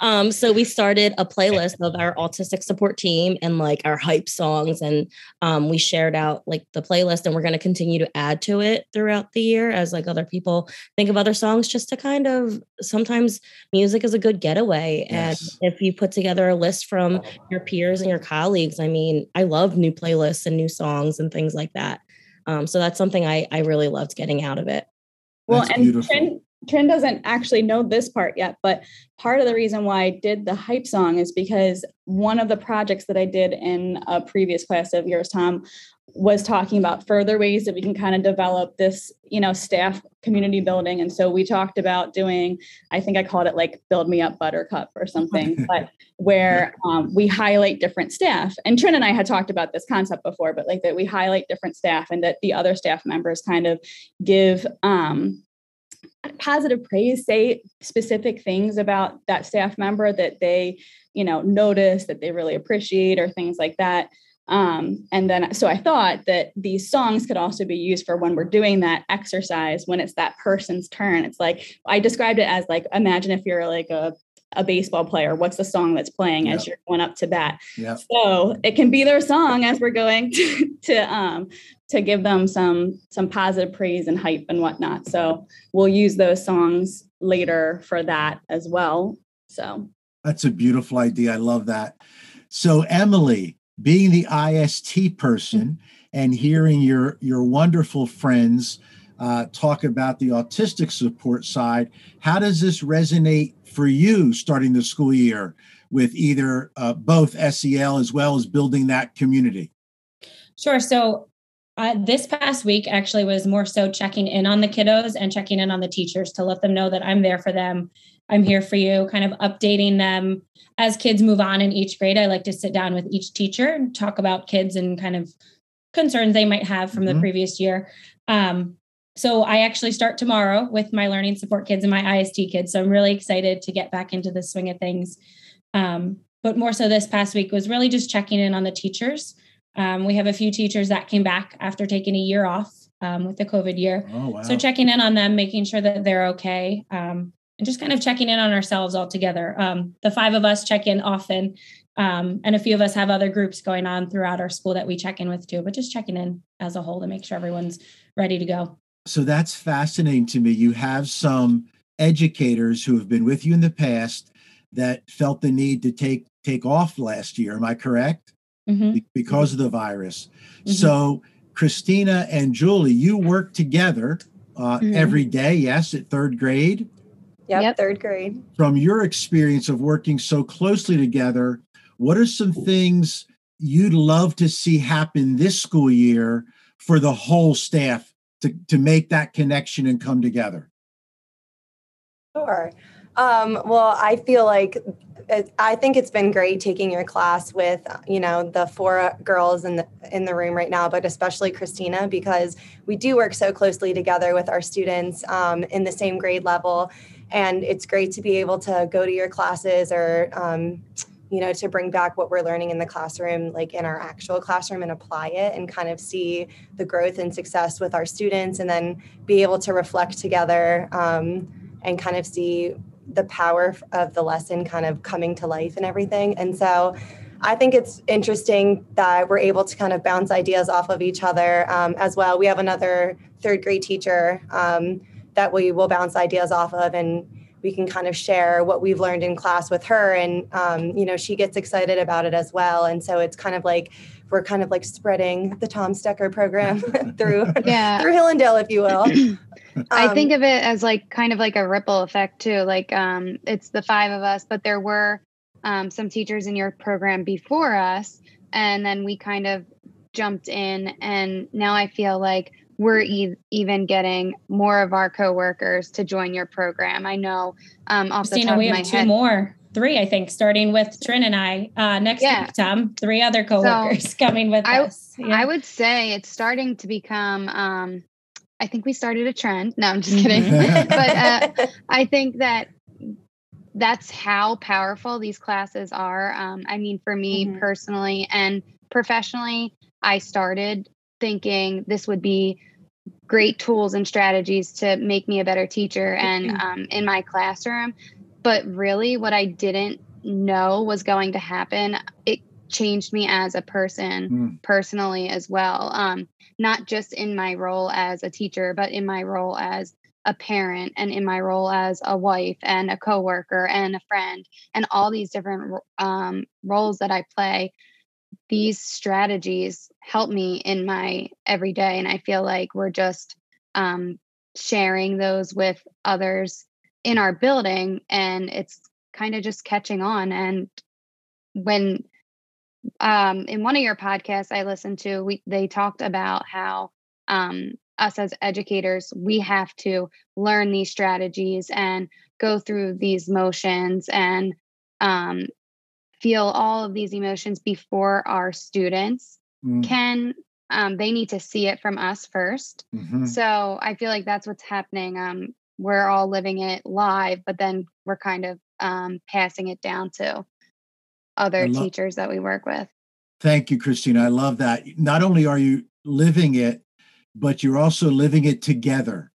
um, 0.00 0.30
so 0.30 0.52
we 0.52 0.62
started 0.62 1.14
a 1.18 1.24
playlist 1.24 1.76
of 1.80 1.96
our 1.98 2.14
autistic 2.14 2.62
support 2.62 2.96
team 2.96 3.38
and 3.42 3.58
like 3.58 3.80
our 3.84 3.96
hype 3.96 4.28
songs, 4.28 4.80
and 4.80 5.10
um, 5.40 5.68
we 5.68 5.78
shared 5.78 6.14
out 6.14 6.42
like 6.46 6.64
the 6.74 6.82
playlist, 6.82 7.24
and 7.26 7.34
we're 7.34 7.42
going 7.42 7.54
to 7.54 7.58
continue 7.58 7.98
to 7.98 8.16
add 8.16 8.40
to 8.42 8.60
it 8.60 8.86
throughout 8.92 9.32
the 9.32 9.40
year 9.40 9.70
as 9.70 9.92
like 9.92 10.06
other 10.06 10.24
people 10.24 10.68
think 10.96 11.10
of 11.10 11.16
other 11.16 11.34
songs, 11.34 11.66
just 11.66 11.88
to 11.88 11.96
kind 11.96 12.26
of 12.26 12.62
sometimes 12.80 13.40
music 13.72 14.04
is 14.04 14.14
a 14.14 14.18
good 14.18 14.40
getaway, 14.40 15.06
yes. 15.10 15.58
and 15.60 15.72
if 15.72 15.80
you 15.80 15.92
put 15.92 16.12
together 16.12 16.50
a 16.50 16.54
list 16.54 16.86
from 16.86 17.20
your 17.50 17.60
peers 17.60 18.00
and 18.00 18.10
your 18.10 18.20
colleagues, 18.20 18.78
I 18.78 18.86
mean, 18.86 19.26
I 19.34 19.42
love 19.42 19.76
new 19.76 19.92
playlists 19.92 20.46
and 20.46 20.56
new 20.56 20.68
songs 20.68 21.18
and 21.18 21.32
things 21.32 21.54
like 21.54 21.72
that. 21.72 22.01
Um, 22.46 22.66
so 22.66 22.78
that's 22.78 22.98
something 22.98 23.26
I, 23.26 23.46
I 23.50 23.60
really 23.60 23.88
loved 23.88 24.16
getting 24.16 24.42
out 24.42 24.58
of 24.58 24.68
it. 24.68 24.86
Well, 25.46 25.60
that's 25.60 25.70
and 25.78 26.04
Trin, 26.04 26.40
Trin 26.68 26.86
doesn't 26.86 27.22
actually 27.24 27.62
know 27.62 27.82
this 27.82 28.08
part 28.08 28.34
yet, 28.36 28.56
but 28.62 28.82
part 29.18 29.40
of 29.40 29.46
the 29.46 29.54
reason 29.54 29.84
why 29.84 30.04
I 30.04 30.10
did 30.10 30.46
the 30.46 30.54
hype 30.54 30.86
song 30.86 31.18
is 31.18 31.32
because 31.32 31.84
one 32.04 32.38
of 32.38 32.48
the 32.48 32.56
projects 32.56 33.06
that 33.06 33.16
I 33.16 33.24
did 33.24 33.52
in 33.52 34.02
a 34.06 34.20
previous 34.20 34.64
class 34.64 34.92
of 34.92 35.06
yours, 35.06 35.28
Tom, 35.28 35.64
was 36.14 36.42
talking 36.42 36.78
about 36.78 37.06
further 37.06 37.38
ways 37.38 37.64
that 37.64 37.74
we 37.74 37.80
can 37.80 37.94
kind 37.94 38.14
of 38.14 38.22
develop 38.22 38.76
this, 38.76 39.10
you 39.30 39.40
know, 39.40 39.52
staff 39.52 40.02
community 40.22 40.60
building. 40.60 41.00
And 41.00 41.12
so 41.12 41.30
we 41.30 41.44
talked 41.44 41.78
about 41.78 42.12
doing, 42.12 42.58
I 42.90 43.00
think 43.00 43.16
I 43.16 43.22
called 43.22 43.46
it 43.46 43.56
like 43.56 43.80
build 43.88 44.08
me 44.08 44.20
up 44.20 44.38
buttercup 44.38 44.90
or 44.94 45.06
something, 45.06 45.64
but 45.68 45.90
where 46.16 46.74
um, 46.84 47.14
we 47.14 47.26
highlight 47.26 47.80
different 47.80 48.12
staff. 48.12 48.54
And 48.64 48.78
Trin 48.78 48.94
and 48.94 49.04
I 49.04 49.12
had 49.12 49.26
talked 49.26 49.50
about 49.50 49.72
this 49.72 49.86
concept 49.88 50.22
before, 50.22 50.52
but 50.52 50.66
like 50.66 50.82
that 50.82 50.96
we 50.96 51.04
highlight 51.04 51.48
different 51.48 51.76
staff 51.76 52.10
and 52.10 52.22
that 52.22 52.36
the 52.42 52.52
other 52.52 52.74
staff 52.74 53.06
members 53.06 53.40
kind 53.40 53.66
of 53.66 53.80
give 54.22 54.66
um, 54.82 55.42
positive 56.38 56.84
praise, 56.84 57.24
say 57.24 57.62
specific 57.80 58.42
things 58.42 58.76
about 58.76 59.18
that 59.26 59.46
staff 59.46 59.78
member 59.78 60.12
that 60.12 60.40
they, 60.40 60.78
you 61.14 61.24
know, 61.24 61.42
notice 61.42 62.04
that 62.06 62.20
they 62.20 62.32
really 62.32 62.54
appreciate 62.54 63.18
or 63.18 63.28
things 63.28 63.56
like 63.58 63.76
that. 63.78 64.08
Um, 64.52 65.08
and 65.10 65.30
then, 65.30 65.54
so 65.54 65.66
I 65.66 65.78
thought 65.78 66.26
that 66.26 66.52
these 66.56 66.90
songs 66.90 67.24
could 67.24 67.38
also 67.38 67.64
be 67.64 67.74
used 67.74 68.04
for 68.04 68.18
when 68.18 68.34
we're 68.34 68.44
doing 68.44 68.80
that 68.80 69.04
exercise, 69.08 69.84
when 69.86 69.98
it's 69.98 70.12
that 70.16 70.36
person's 70.36 70.90
turn. 70.90 71.24
It's 71.24 71.40
like, 71.40 71.80
I 71.86 71.98
described 72.00 72.38
it 72.38 72.46
as 72.46 72.66
like, 72.68 72.86
imagine 72.92 73.30
if 73.32 73.46
you're 73.46 73.66
like 73.66 73.88
a, 73.88 74.12
a 74.54 74.62
baseball 74.62 75.06
player, 75.06 75.34
what's 75.34 75.56
the 75.56 75.64
song 75.64 75.94
that's 75.94 76.10
playing 76.10 76.46
yep. 76.46 76.56
as 76.56 76.66
you're 76.66 76.76
going 76.86 77.00
up 77.00 77.16
to 77.16 77.26
bat? 77.26 77.60
Yep. 77.78 78.00
So 78.12 78.56
it 78.62 78.76
can 78.76 78.90
be 78.90 79.04
their 79.04 79.22
song 79.22 79.64
as 79.64 79.80
we're 79.80 79.88
going 79.88 80.30
to, 80.32 80.76
to, 80.82 80.98
um, 81.10 81.48
to 81.88 82.02
give 82.02 82.22
them 82.22 82.46
some, 82.46 83.00
some 83.08 83.30
positive 83.30 83.72
praise 83.72 84.06
and 84.06 84.18
hype 84.18 84.44
and 84.50 84.60
whatnot. 84.60 85.08
So 85.08 85.46
we'll 85.72 85.88
use 85.88 86.16
those 86.16 86.44
songs 86.44 87.04
later 87.22 87.80
for 87.86 88.02
that 88.02 88.40
as 88.50 88.68
well. 88.68 89.16
So 89.46 89.88
that's 90.22 90.44
a 90.44 90.50
beautiful 90.50 90.98
idea. 90.98 91.32
I 91.32 91.36
love 91.36 91.64
that. 91.66 91.96
So 92.50 92.82
Emily, 92.82 93.56
being 93.80 94.10
the 94.10 94.26
IST 94.30 95.16
person 95.16 95.78
and 96.12 96.34
hearing 96.34 96.80
your 96.80 97.16
your 97.20 97.42
wonderful 97.42 98.06
friends 98.06 98.78
uh, 99.18 99.46
talk 99.52 99.84
about 99.84 100.18
the 100.18 100.28
autistic 100.28 100.90
support 100.90 101.44
side, 101.44 101.90
how 102.18 102.38
does 102.38 102.60
this 102.60 102.82
resonate 102.82 103.54
for 103.64 103.86
you 103.86 104.32
starting 104.32 104.72
the 104.72 104.82
school 104.82 105.14
year 105.14 105.54
with 105.90 106.14
either 106.14 106.72
uh, 106.76 106.92
both 106.92 107.38
SEL 107.54 107.98
as 107.98 108.12
well 108.12 108.36
as 108.36 108.46
building 108.46 108.88
that 108.88 109.14
community? 109.14 109.70
Sure. 110.58 110.80
So 110.80 111.28
uh, 111.76 111.94
this 112.04 112.26
past 112.26 112.64
week 112.64 112.86
actually 112.88 113.24
was 113.24 113.46
more 113.46 113.64
so 113.64 113.90
checking 113.90 114.26
in 114.26 114.44
on 114.44 114.60
the 114.60 114.68
kiddos 114.68 115.14
and 115.18 115.32
checking 115.32 115.58
in 115.58 115.70
on 115.70 115.80
the 115.80 115.88
teachers 115.88 116.32
to 116.32 116.44
let 116.44 116.60
them 116.60 116.74
know 116.74 116.90
that 116.90 117.04
I'm 117.04 117.22
there 117.22 117.38
for 117.38 117.52
them. 117.52 117.90
I'm 118.28 118.42
here 118.42 118.62
for 118.62 118.76
you, 118.76 119.08
kind 119.10 119.24
of 119.24 119.38
updating 119.40 119.98
them 119.98 120.42
as 120.78 120.96
kids 120.96 121.22
move 121.22 121.40
on 121.40 121.60
in 121.60 121.72
each 121.72 121.98
grade. 121.98 122.18
I 122.18 122.26
like 122.26 122.44
to 122.44 122.52
sit 122.52 122.72
down 122.72 122.94
with 122.94 123.06
each 123.10 123.34
teacher 123.34 123.68
and 123.68 123.94
talk 123.94 124.18
about 124.18 124.46
kids 124.46 124.76
and 124.76 124.98
kind 124.98 125.16
of 125.16 125.32
concerns 125.92 126.32
they 126.32 126.44
might 126.44 126.64
have 126.64 126.90
from 126.90 127.04
mm-hmm. 127.04 127.14
the 127.14 127.20
previous 127.20 127.60
year. 127.60 127.88
Um, 128.28 128.76
so 129.16 129.42
I 129.42 129.58
actually 129.58 129.92
start 129.92 130.16
tomorrow 130.16 130.66
with 130.70 130.92
my 130.92 131.08
learning 131.08 131.36
support 131.36 131.66
kids 131.66 131.84
and 131.84 131.90
my 131.90 132.20
IST 132.20 132.36
kids. 132.50 132.72
So 132.72 132.80
I'm 132.80 132.88
really 132.88 133.12
excited 133.12 133.60
to 133.62 133.72
get 133.72 133.90
back 133.90 134.14
into 134.14 134.30
the 134.30 134.42
swing 134.42 134.70
of 134.70 134.78
things. 134.78 135.18
Um, 135.74 136.18
but 136.42 136.56
more 136.56 136.72
so 136.72 136.88
this 136.88 137.06
past 137.06 137.34
week 137.34 137.52
was 137.52 137.68
really 137.68 137.90
just 137.90 138.08
checking 138.08 138.40
in 138.40 138.54
on 138.54 138.64
the 138.64 138.72
teachers 138.72 139.34
um, 139.76 140.04
we 140.04 140.14
have 140.16 140.26
a 140.26 140.32
few 140.32 140.50
teachers 140.50 140.88
that 140.88 141.08
came 141.08 141.22
back 141.22 141.56
after 141.60 141.86
taking 141.86 142.14
a 142.14 142.18
year 142.18 142.44
off 142.44 142.72
um, 143.00 143.24
with 143.24 143.36
the 143.36 143.44
COVID 143.44 143.78
year. 143.78 144.06
Oh, 144.12 144.28
wow. 144.28 144.42
So 144.42 144.56
checking 144.56 144.88
in 144.88 145.00
on 145.00 145.14
them, 145.14 145.34
making 145.34 145.64
sure 145.64 145.80
that 145.80 146.04
they're 146.04 146.26
okay, 146.28 146.84
um, 146.90 147.32
and 147.62 147.66
just 147.66 147.78
kind 147.78 147.92
of 147.92 148.00
checking 148.00 148.28
in 148.28 148.40
on 148.40 148.52
ourselves 148.52 148.96
all 148.96 149.06
together. 149.06 149.54
Um, 149.56 149.94
the 150.02 150.10
five 150.10 150.34
of 150.34 150.44
us 150.44 150.64
check 150.64 150.88
in 150.88 151.00
often, 151.00 151.54
um, 151.96 152.40
and 152.42 152.56
a 152.56 152.58
few 152.58 152.74
of 152.74 152.80
us 152.80 152.92
have 152.94 153.08
other 153.08 153.28
groups 153.28 153.60
going 153.60 153.86
on 153.86 154.10
throughout 154.10 154.40
our 154.40 154.50
school 154.50 154.74
that 154.74 154.84
we 154.84 154.96
check 154.96 155.20
in 155.20 155.28
with 155.28 155.46
too. 155.46 155.62
But 155.62 155.72
just 155.72 155.92
checking 155.92 156.16
in 156.16 156.42
as 156.58 156.74
a 156.74 156.82
whole 156.82 157.00
to 157.00 157.06
make 157.06 157.24
sure 157.24 157.36
everyone's 157.36 157.78
ready 158.16 158.36
to 158.36 158.44
go. 158.44 158.78
So 159.06 159.22
that's 159.22 159.54
fascinating 159.54 160.26
to 160.26 160.40
me. 160.40 160.50
You 160.50 160.72
have 160.72 161.08
some 161.08 161.66
educators 162.00 162.84
who 162.84 162.98
have 162.98 163.08
been 163.08 163.24
with 163.24 163.46
you 163.46 163.54
in 163.54 163.60
the 163.60 163.70
past 163.70 164.32
that 164.72 165.08
felt 165.08 165.40
the 165.40 165.52
need 165.52 165.84
to 165.84 165.92
take 165.92 166.26
take 166.42 166.66
off 166.66 166.98
last 166.98 167.38
year. 167.38 167.54
Am 167.54 167.64
I 167.64 167.74
correct? 167.74 168.32
mm-hmm. 168.68 168.98
because 169.14 169.52
of 169.52 169.58
the 169.58 169.68
virus. 169.68 170.28
Mm-hmm. 170.60 170.72
So, 170.72 171.22
Christina 171.54 172.26
and 172.30 172.54
Julie, 172.54 172.92
you 172.92 173.18
work 173.18 173.52
together 173.52 174.18
uh, 174.56 174.78
mm-hmm. 174.78 174.94
every 174.94 175.24
day, 175.24 175.54
yes, 175.54 175.94
at 175.94 176.08
third 176.08 176.38
grade. 176.38 176.88
Yep, 177.48 177.62
yep, 177.62 177.76
third 177.76 178.00
grade. 178.00 178.42
From 178.56 178.76
your 178.76 179.02
experience 179.02 179.68
of 179.68 179.80
working 179.80 180.18
so 180.18 180.44
closely 180.44 180.96
together, 180.96 181.60
what 181.96 182.16
are 182.16 182.26
some 182.26 182.52
things 182.52 183.26
you'd 183.58 183.94
love 183.94 184.36
to 184.36 184.48
see 184.48 184.78
happen 184.78 185.36
this 185.36 185.60
school 185.60 185.90
year 185.90 186.44
for 186.78 186.98
the 186.98 187.12
whole 187.12 187.54
staff 187.54 188.12
to, 188.40 188.54
to 188.68 188.78
make 188.78 189.08
that 189.10 189.32
connection 189.32 189.86
and 189.86 190.00
come 190.00 190.22
together? 190.22 190.70
Sure. 192.36 192.72
Um, 193.16 193.60
well, 193.66 193.94
I 193.98 194.16
feel 194.16 194.44
like 194.44 194.78
I 195.58 195.76
think 195.76 195.96
it's 195.96 196.10
been 196.10 196.30
great 196.30 196.60
taking 196.60 196.90
your 196.90 197.04
class 197.04 197.52
with 197.52 197.86
you 198.06 198.20
know 198.20 198.50
the 198.50 198.66
four 198.66 199.16
girls 199.22 199.64
in 199.64 199.76
the 199.76 199.86
in 200.10 200.24
the 200.24 200.34
room 200.34 200.54
right 200.54 200.70
now, 200.70 200.88
but 200.88 201.04
especially 201.04 201.50
Christina 201.50 202.08
because 202.08 202.56
we 202.86 202.96
do 202.96 203.16
work 203.16 203.34
so 203.34 203.52
closely 203.52 203.94
together 203.94 204.34
with 204.34 204.48
our 204.48 204.60
students 204.60 205.26
um, 205.28 205.64
in 205.64 205.84
the 205.84 205.92
same 205.92 206.18
grade 206.18 206.44
level, 206.44 206.90
and 207.32 207.64
it's 207.64 207.86
great 207.86 208.12
to 208.12 208.22
be 208.22 208.36
able 208.36 208.58
to 208.60 208.88
go 208.90 209.04
to 209.04 209.12
your 209.12 209.28
classes 209.28 209.90
or 209.90 210.30
um, 210.32 210.82
you 211.30 211.40
know 211.40 211.52
to 211.52 211.68
bring 211.68 211.90
back 211.90 212.16
what 212.16 212.30
we're 212.30 212.42
learning 212.42 212.70
in 212.70 212.78
the 212.78 212.86
classroom 212.86 213.52
like 213.52 213.74
in 213.74 213.84
our 213.84 213.98
actual 213.98 214.40
classroom 214.40 214.82
and 214.82 214.92
apply 214.92 215.28
it 215.28 215.54
and 215.56 215.68
kind 215.68 215.88
of 215.88 215.98
see 215.98 216.46
the 216.76 216.84
growth 216.84 217.18
and 217.18 217.34
success 217.34 217.80
with 217.80 217.94
our 217.94 218.04
students 218.04 218.58
and 218.58 218.68
then 218.68 219.02
be 219.24 219.42
able 219.42 219.58
to 219.58 219.72
reflect 219.72 220.18
together 220.18 220.88
um, 220.92 221.48
and 221.82 221.98
kind 221.98 222.16
of 222.16 222.26
see 222.26 222.74
the 223.14 223.24
power 223.24 223.74
of 223.92 224.14
the 224.14 224.22
lesson 224.22 224.64
kind 224.64 224.86
of 224.86 225.02
coming 225.02 225.34
to 225.34 225.46
life 225.46 225.76
and 225.76 225.84
everything. 225.84 226.36
And 226.38 226.56
so 226.56 226.94
I 227.40 227.56
think 227.56 227.74
it's 227.74 228.02
interesting 228.06 228.86
that 228.94 229.28
we're 229.28 229.38
able 229.38 229.64
to 229.64 229.76
kind 229.76 229.92
of 229.92 230.04
bounce 230.04 230.30
ideas 230.30 230.68
off 230.68 230.88
of 230.88 231.02
each 231.02 231.22
other 231.22 231.68
um, 231.70 231.94
as 231.98 232.14
well. 232.14 232.38
We 232.38 232.46
have 232.46 232.58
another 232.58 233.18
third 233.40 233.64
grade 233.64 233.82
teacher 233.82 234.40
um, 234.50 235.00
that 235.34 235.52
we 235.52 235.72
will 235.72 235.88
bounce 235.88 236.16
ideas 236.16 236.52
off 236.52 236.74
of 236.74 236.94
and 236.94 237.26
we 237.62 237.72
can 237.72 237.86
kind 237.86 238.08
of 238.08 238.16
share 238.16 238.64
what 238.64 238.82
we've 238.82 238.98
learned 238.98 239.22
in 239.22 239.36
class 239.36 239.70
with 239.70 239.84
her 239.84 240.14
and 240.14 240.52
um, 240.52 240.96
you 240.96 241.04
know 241.04 241.16
she 241.16 241.36
gets 241.36 241.56
excited 241.56 241.98
about 241.98 242.24
it 242.24 242.34
as 242.34 242.52
well 242.52 242.84
and 242.84 243.02
so 243.02 243.18
it's 243.18 243.36
kind 243.36 243.54
of 243.54 243.64
like 243.64 243.92
we're 244.30 244.42
kind 244.42 244.62
of 244.62 244.70
like 244.70 244.84
spreading 244.84 245.50
the 245.58 245.68
tom 245.68 245.92
stecker 245.92 246.32
program 246.32 246.80
through 247.18 247.46
yeah. 247.64 248.00
through 248.00 248.12
hillendale 248.12 248.56
if 248.56 248.68
you 248.70 248.82
will 248.82 249.06
I 249.90 250.06
um, 250.06 250.14
think 250.14 250.32
of 250.32 250.42
it 250.42 250.62
as 250.62 250.82
like 250.82 251.08
kind 251.10 251.32
of 251.32 251.38
like 251.38 251.56
a 251.56 251.66
ripple 251.66 252.02
effect 252.02 252.40
too. 252.40 252.62
Like 252.62 252.92
um, 252.92 253.38
it's 253.46 253.70
the 253.70 253.82
five 253.82 254.10
of 254.10 254.22
us, 254.22 254.44
but 254.44 254.62
there 254.62 254.80
were 254.80 255.22
um, 255.64 255.90
some 255.90 256.08
teachers 256.08 256.46
in 256.46 256.56
your 256.56 256.72
program 256.72 257.24
before 257.24 257.74
us, 257.74 258.20
and 258.52 258.84
then 258.84 259.04
we 259.04 259.16
kind 259.16 259.46
of 259.46 259.64
jumped 260.12 260.48
in, 260.48 260.88
and 261.00 261.48
now 261.52 261.74
I 261.74 261.86
feel 261.86 262.18
like 262.18 262.52
we're 262.82 263.00
e- 263.00 263.36
even 263.50 263.86
getting 263.86 264.34
more 264.48 264.82
of 264.82 264.92
our 264.92 265.10
coworkers 265.10 265.90
to 265.92 266.04
join 266.04 266.34
your 266.34 266.46
program. 266.46 267.06
I 267.06 267.16
know 267.16 267.54
um, 267.86 268.12
off 268.12 268.28
Christina, 268.28 268.44
the 268.44 268.50
top 268.50 268.58
we 268.58 268.68
of 268.68 268.76
have 268.76 268.84
my 268.84 268.90
two 268.90 268.96
head, 268.98 269.08
more, 269.08 269.56
three, 269.72 269.98
I 269.98 270.06
think, 270.06 270.30
starting 270.30 270.72
with 270.72 270.98
Trin 271.02 271.22
and 271.22 271.34
I 271.34 271.70
uh, 271.76 271.98
next 271.98 272.22
yeah. 272.22 272.42
week. 272.42 272.52
Tom, 272.54 272.94
three 273.00 273.22
other 273.22 273.44
coworkers 273.44 274.10
so 274.10 274.16
coming 274.26 274.50
with 274.50 274.66
I, 274.66 274.80
us. 274.80 275.14
Yeah. 275.16 275.40
I 275.40 275.44
would 275.44 275.64
say 275.64 276.12
it's 276.12 276.28
starting 276.28 276.76
to 276.78 276.86
become 276.86 277.48
um, 277.48 278.04
I 278.62 278.68
think 278.68 278.86
we 278.86 278.92
started 278.92 279.26
a 279.26 279.32
trend. 279.32 279.74
No, 279.76 279.88
I'm 279.88 280.02
just 280.02 280.16
kidding. 280.16 280.44
Mm-hmm. 280.44 280.88
but 281.56 281.58
uh, 281.58 281.66
I 281.88 282.04
think 282.04 282.38
that 282.38 282.68
that's 283.74 284.08
how 284.08 284.54
powerful 284.56 285.18
these 285.18 285.38
classes 285.38 285.90
are. 285.90 286.32
Um, 286.32 286.62
I 286.68 286.78
mean, 286.78 287.00
for 287.02 287.16
me 287.16 287.46
mm-hmm. 287.46 287.58
personally 287.58 288.28
and 288.30 288.62
professionally, 288.88 289.74
I 290.00 290.18
started 290.18 290.88
thinking 291.18 291.84
this 291.88 292.06
would 292.06 292.22
be 292.22 292.60
great 293.32 293.58
tools 293.58 293.94
and 293.94 294.06
strategies 294.06 294.72
to 294.74 294.94
make 294.98 295.26
me 295.26 295.40
a 295.40 295.44
better 295.44 295.66
teacher 295.66 296.14
and 296.14 296.50
um, 296.50 296.86
in 296.90 297.02
my 297.06 297.22
classroom. 297.22 297.94
But 298.42 298.66
really, 298.66 299.16
what 299.16 299.32
I 299.32 299.46
didn't 299.46 300.02
know 300.22 300.82
was 300.82 301.02
going 301.02 301.32
to 301.32 301.38
happen, 301.38 301.96
it 302.26 302.40
changed 302.68 303.10
me 303.10 303.26
as 303.26 303.54
a 303.54 303.62
person 303.62 304.28
mm. 304.28 304.62
personally 304.62 305.30
as 305.30 305.48
well. 305.48 305.90
Um, 305.94 306.28
not 306.58 306.86
just 306.86 307.14
in 307.14 307.34
my 307.34 307.54
role 307.54 307.90
as 307.90 308.22
a 308.22 308.28
teacher, 308.28 308.74
but 308.74 308.90
in 308.90 309.06
my 309.06 309.22
role 309.22 309.56
as 309.56 309.94
a 310.26 310.34
parent 310.34 310.92
and 310.98 311.10
in 311.10 311.24
my 311.24 311.40
role 311.40 311.70
as 311.70 312.02
a 312.04 312.18
wife 312.18 312.58
and 312.60 312.90
a 312.90 312.98
coworker 312.98 313.66
and 313.66 313.96
a 313.96 314.00
friend 314.08 314.46
and 314.74 314.86
all 314.90 315.10
these 315.10 315.30
different 315.30 315.80
um, 315.96 316.44
roles 316.62 316.98
that 316.98 317.10
I 317.10 317.24
play. 317.34 317.72
These 318.52 318.82
strategies 318.82 319.90
help 319.98 320.28
me 320.28 320.56
in 320.56 320.84
my 320.84 321.30
everyday, 321.46 321.98
and 321.98 322.06
I 322.06 322.18
feel 322.18 322.42
like 322.42 322.74
we're 322.74 322.90
just 322.90 323.34
um, 323.74 324.18
sharing 324.54 325.16
those 325.16 325.54
with 325.54 325.82
others 326.04 326.66
in 327.02 327.16
our 327.16 327.32
building, 327.32 328.02
and 328.10 328.50
it's 328.50 328.78
kind 329.14 329.34
of 329.34 329.42
just 329.42 329.64
catching 329.64 330.02
on. 330.02 330.32
And 330.32 330.68
when 331.54 332.04
um, 333.00 333.46
in 333.46 333.62
one 333.62 333.74
of 333.74 333.80
your 333.80 333.96
podcasts 333.96 334.52
I 334.52 334.64
listened 334.64 334.98
to, 334.98 335.22
we 335.22 335.42
they 335.46 335.66
talked 335.66 336.02
about 336.02 336.44
how 336.46 336.90
um, 337.28 337.70
us 337.98 338.18
as 338.18 338.34
educators 338.42 339.14
we 339.16 339.38
have 339.38 339.74
to 339.76 340.10
learn 340.36 340.72
these 340.72 340.90
strategies 340.90 341.70
and 341.72 342.06
go 342.38 342.58
through 342.58 342.98
these 342.98 343.30
motions 343.30 344.10
and 344.12 344.52
um, 345.00 345.46
feel 346.22 346.44
all 346.44 346.84
of 346.84 346.94
these 346.94 347.12
emotions 347.12 347.58
before 347.58 348.26
our 348.26 348.52
students 348.52 349.38
mm. 349.64 349.84
can. 349.84 350.34
Um, 350.70 350.96
they 350.96 351.12
need 351.12 351.30
to 351.30 351.40
see 351.40 351.66
it 351.66 351.80
from 351.80 351.98
us 351.98 352.26
1st 352.34 352.84
mm-hmm. 352.94 353.26
So 353.26 353.78
I 353.82 353.94
feel 353.94 354.08
like 354.08 354.24
that's 354.24 354.46
what's 354.46 354.62
happening. 354.62 355.18
Um, 355.18 355.54
we're 355.78 356.06
all 356.06 356.28
living 356.28 356.60
it 356.60 356.86
live, 356.86 357.44
but 357.44 357.58
then 357.58 357.84
we're 358.06 358.16
kind 358.16 358.46
of 358.46 358.58
um, 358.80 359.20
passing 359.28 359.68
it 359.68 359.82
down 359.82 360.10
to 360.14 360.46
other 361.36 361.68
lo- 361.68 361.82
teachers 361.82 362.14
that 362.14 362.30
we 362.30 362.38
work 362.38 362.64
with. 362.64 362.88
Thank 363.40 363.70
you, 363.70 363.78
Christina. 363.78 364.24
I 364.24 364.28
love 364.28 364.58
that. 364.58 364.84
Not 364.96 365.22
only 365.22 365.44
are 365.44 365.58
you 365.58 365.84
living 366.04 366.54
it, 366.54 366.82
but 367.34 367.62
you're 367.62 367.78
also 367.78 368.10
living 368.10 368.44
it 368.44 368.62
together. 368.62 369.30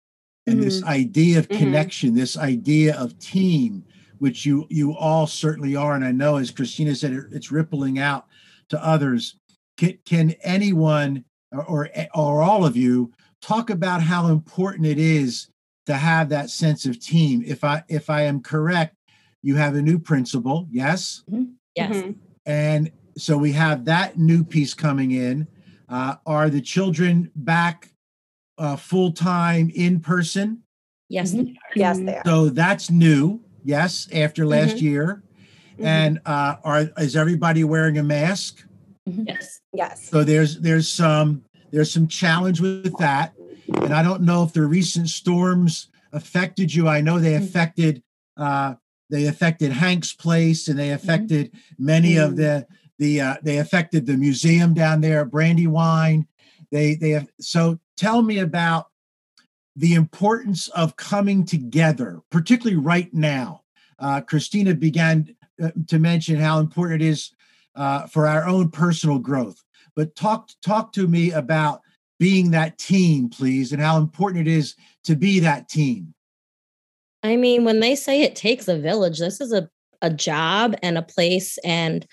And 0.46 0.58
mm-hmm. 0.58 0.66
this 0.66 0.84
idea 0.84 1.40
of 1.40 1.48
mm-hmm. 1.48 1.64
connection, 1.64 2.16
this 2.16 2.38
idea 2.38 2.96
of 2.96 3.18
team, 3.18 3.86
which 4.20 4.46
you 4.46 4.66
you 4.70 4.96
all 4.96 5.28
certainly 5.28 5.76
are, 5.76 5.96
and 5.96 6.06
I 6.06 6.12
know, 6.12 6.38
as 6.38 6.52
Christina 6.52 6.96
said, 6.96 7.14
it's 7.32 7.52
rippling 7.52 8.00
out 8.00 8.26
to 8.70 8.84
others. 8.84 9.36
Can, 9.78 9.98
can 10.06 10.36
anyone 10.44 11.26
or, 11.52 11.64
or 11.66 11.90
or 12.14 12.42
all 12.42 12.66
of 12.66 12.78
you 12.78 13.12
talk 13.42 13.70
about 13.70 14.02
how 14.02 14.28
important 14.28 14.88
it 14.88 15.00
is 15.00 15.48
to 15.86 15.96
have 15.96 16.30
that 16.30 16.50
sense 16.50 16.86
of 16.86 17.00
team? 17.00 17.44
If 17.46 17.64
I 17.64 17.84
if 17.88 18.10
I 18.10 18.24
am 18.24 18.42
correct, 18.42 18.96
you 19.42 19.56
have 19.56 19.76
a 19.76 19.82
new 19.82 20.00
principal, 20.00 20.68
yes, 20.72 21.24
mm-hmm. 21.30 21.52
yes, 21.76 21.96
mm-hmm. 21.96 22.12
and 22.46 22.92
so 23.18 23.38
we 23.38 23.52
have 23.52 23.86
that 23.86 24.18
new 24.18 24.44
piece 24.44 24.74
coming 24.74 25.12
in. 25.12 25.48
Uh, 25.90 26.16
are 26.26 26.50
the 26.50 26.62
children 26.62 27.30
back 27.36 27.90
uh, 28.58 28.76
full 28.76 29.12
time 29.12 29.72
in 29.76 30.00
person? 30.00 30.64
Yes, 31.10 31.34
mm-hmm. 31.34 31.54
yes, 31.76 32.00
they 32.00 32.16
are. 32.16 32.24
So 32.26 32.50
that's 32.50 32.90
new. 32.90 33.42
Yes, 33.64 34.08
after 34.14 34.46
last 34.46 34.78
mm-hmm. 34.78 34.86
year. 34.86 35.24
Mm-hmm. 35.74 35.86
And 35.86 36.22
uh, 36.26 36.56
are 36.64 36.90
is 36.98 37.16
everybody 37.16 37.64
wearing 37.64 37.98
a 37.98 38.04
mask? 38.04 38.64
Mm-hmm. 39.10 39.24
Yes. 39.28 39.62
Yes. 39.74 40.10
So 40.10 40.24
there's 40.24 40.60
there's 40.60 40.88
some 40.88 41.44
there's 41.72 41.92
some 41.92 42.08
challenge 42.08 42.62
with 42.62 42.96
that, 43.00 43.34
and 43.82 43.94
I 43.94 44.04
don't 44.04 44.22
know 44.22 44.44
if 44.44 44.54
the 44.54 44.66
recent 44.66 45.10
storms 45.10 45.90
affected 46.12 46.74
you. 46.74 46.88
I 46.88 47.02
know 47.02 47.20
they 47.20 47.34
mm-hmm. 47.34 47.44
affected 47.44 48.04
uh, 48.38 48.76
they 49.10 49.26
affected 49.26 49.72
Hank's 49.72 50.14
place, 50.14 50.68
and 50.68 50.78
they 50.78 50.90
mm-hmm. 50.90 50.96
affected 50.96 51.52
many 51.80 52.18
of 52.18 52.36
the 52.36 52.68
the 53.00 53.22
uh, 53.22 53.36
they 53.42 53.58
affected 53.58 54.06
the 54.06 54.18
museum 54.18 54.74
down 54.74 55.02
there, 55.02 55.26
Brandywine. 55.26 56.28
They 56.72 56.96
they 56.96 57.12
have 57.12 57.28
so 57.40 57.80
tell 57.98 58.22
me 58.22 58.40
about 58.40 58.88
the 59.76 59.96
importance 59.96 60.68
of 60.70 60.96
coming 60.96 61.46
together, 61.46 62.22
particularly 62.30 62.78
right 62.78 63.14
now. 63.14 63.62
Uh, 64.00 64.22
Christina 64.22 64.74
began 64.74 65.36
uh, 65.62 65.72
to 65.88 66.00
mention 66.00 66.38
how 66.38 66.60
important 66.60 67.02
it 67.02 67.08
is 67.08 67.32
uh, 67.76 68.08
for 68.08 68.28
our 68.28 68.46
own 68.46 68.70
personal 68.70 69.20
growth. 69.20 69.64
But 69.96 70.16
talk 70.16 70.50
talk 70.62 70.92
to 70.94 71.08
me 71.08 71.32
about 71.32 71.82
being 72.20 72.52
that 72.52 72.78
team, 72.78 73.30
please, 73.30 73.72
and 73.72 73.82
how 73.82 73.98
important 73.98 74.48
it 74.48 74.52
is 74.52 74.76
to 75.06 75.16
be 75.16 75.40
that 75.40 75.70
team. 75.70 76.14
I 77.24 77.36
mean, 77.36 77.64
when 77.64 77.80
they 77.80 77.96
say 77.96 78.22
it 78.22 78.36
takes 78.36 78.68
a 78.68 78.78
village, 78.78 79.20
this 79.20 79.40
is 79.40 79.54
a, 79.54 79.70
a 80.02 80.10
job 80.10 80.76
and 80.84 80.98
a 80.98 81.02
place 81.02 81.58
and 81.60 82.06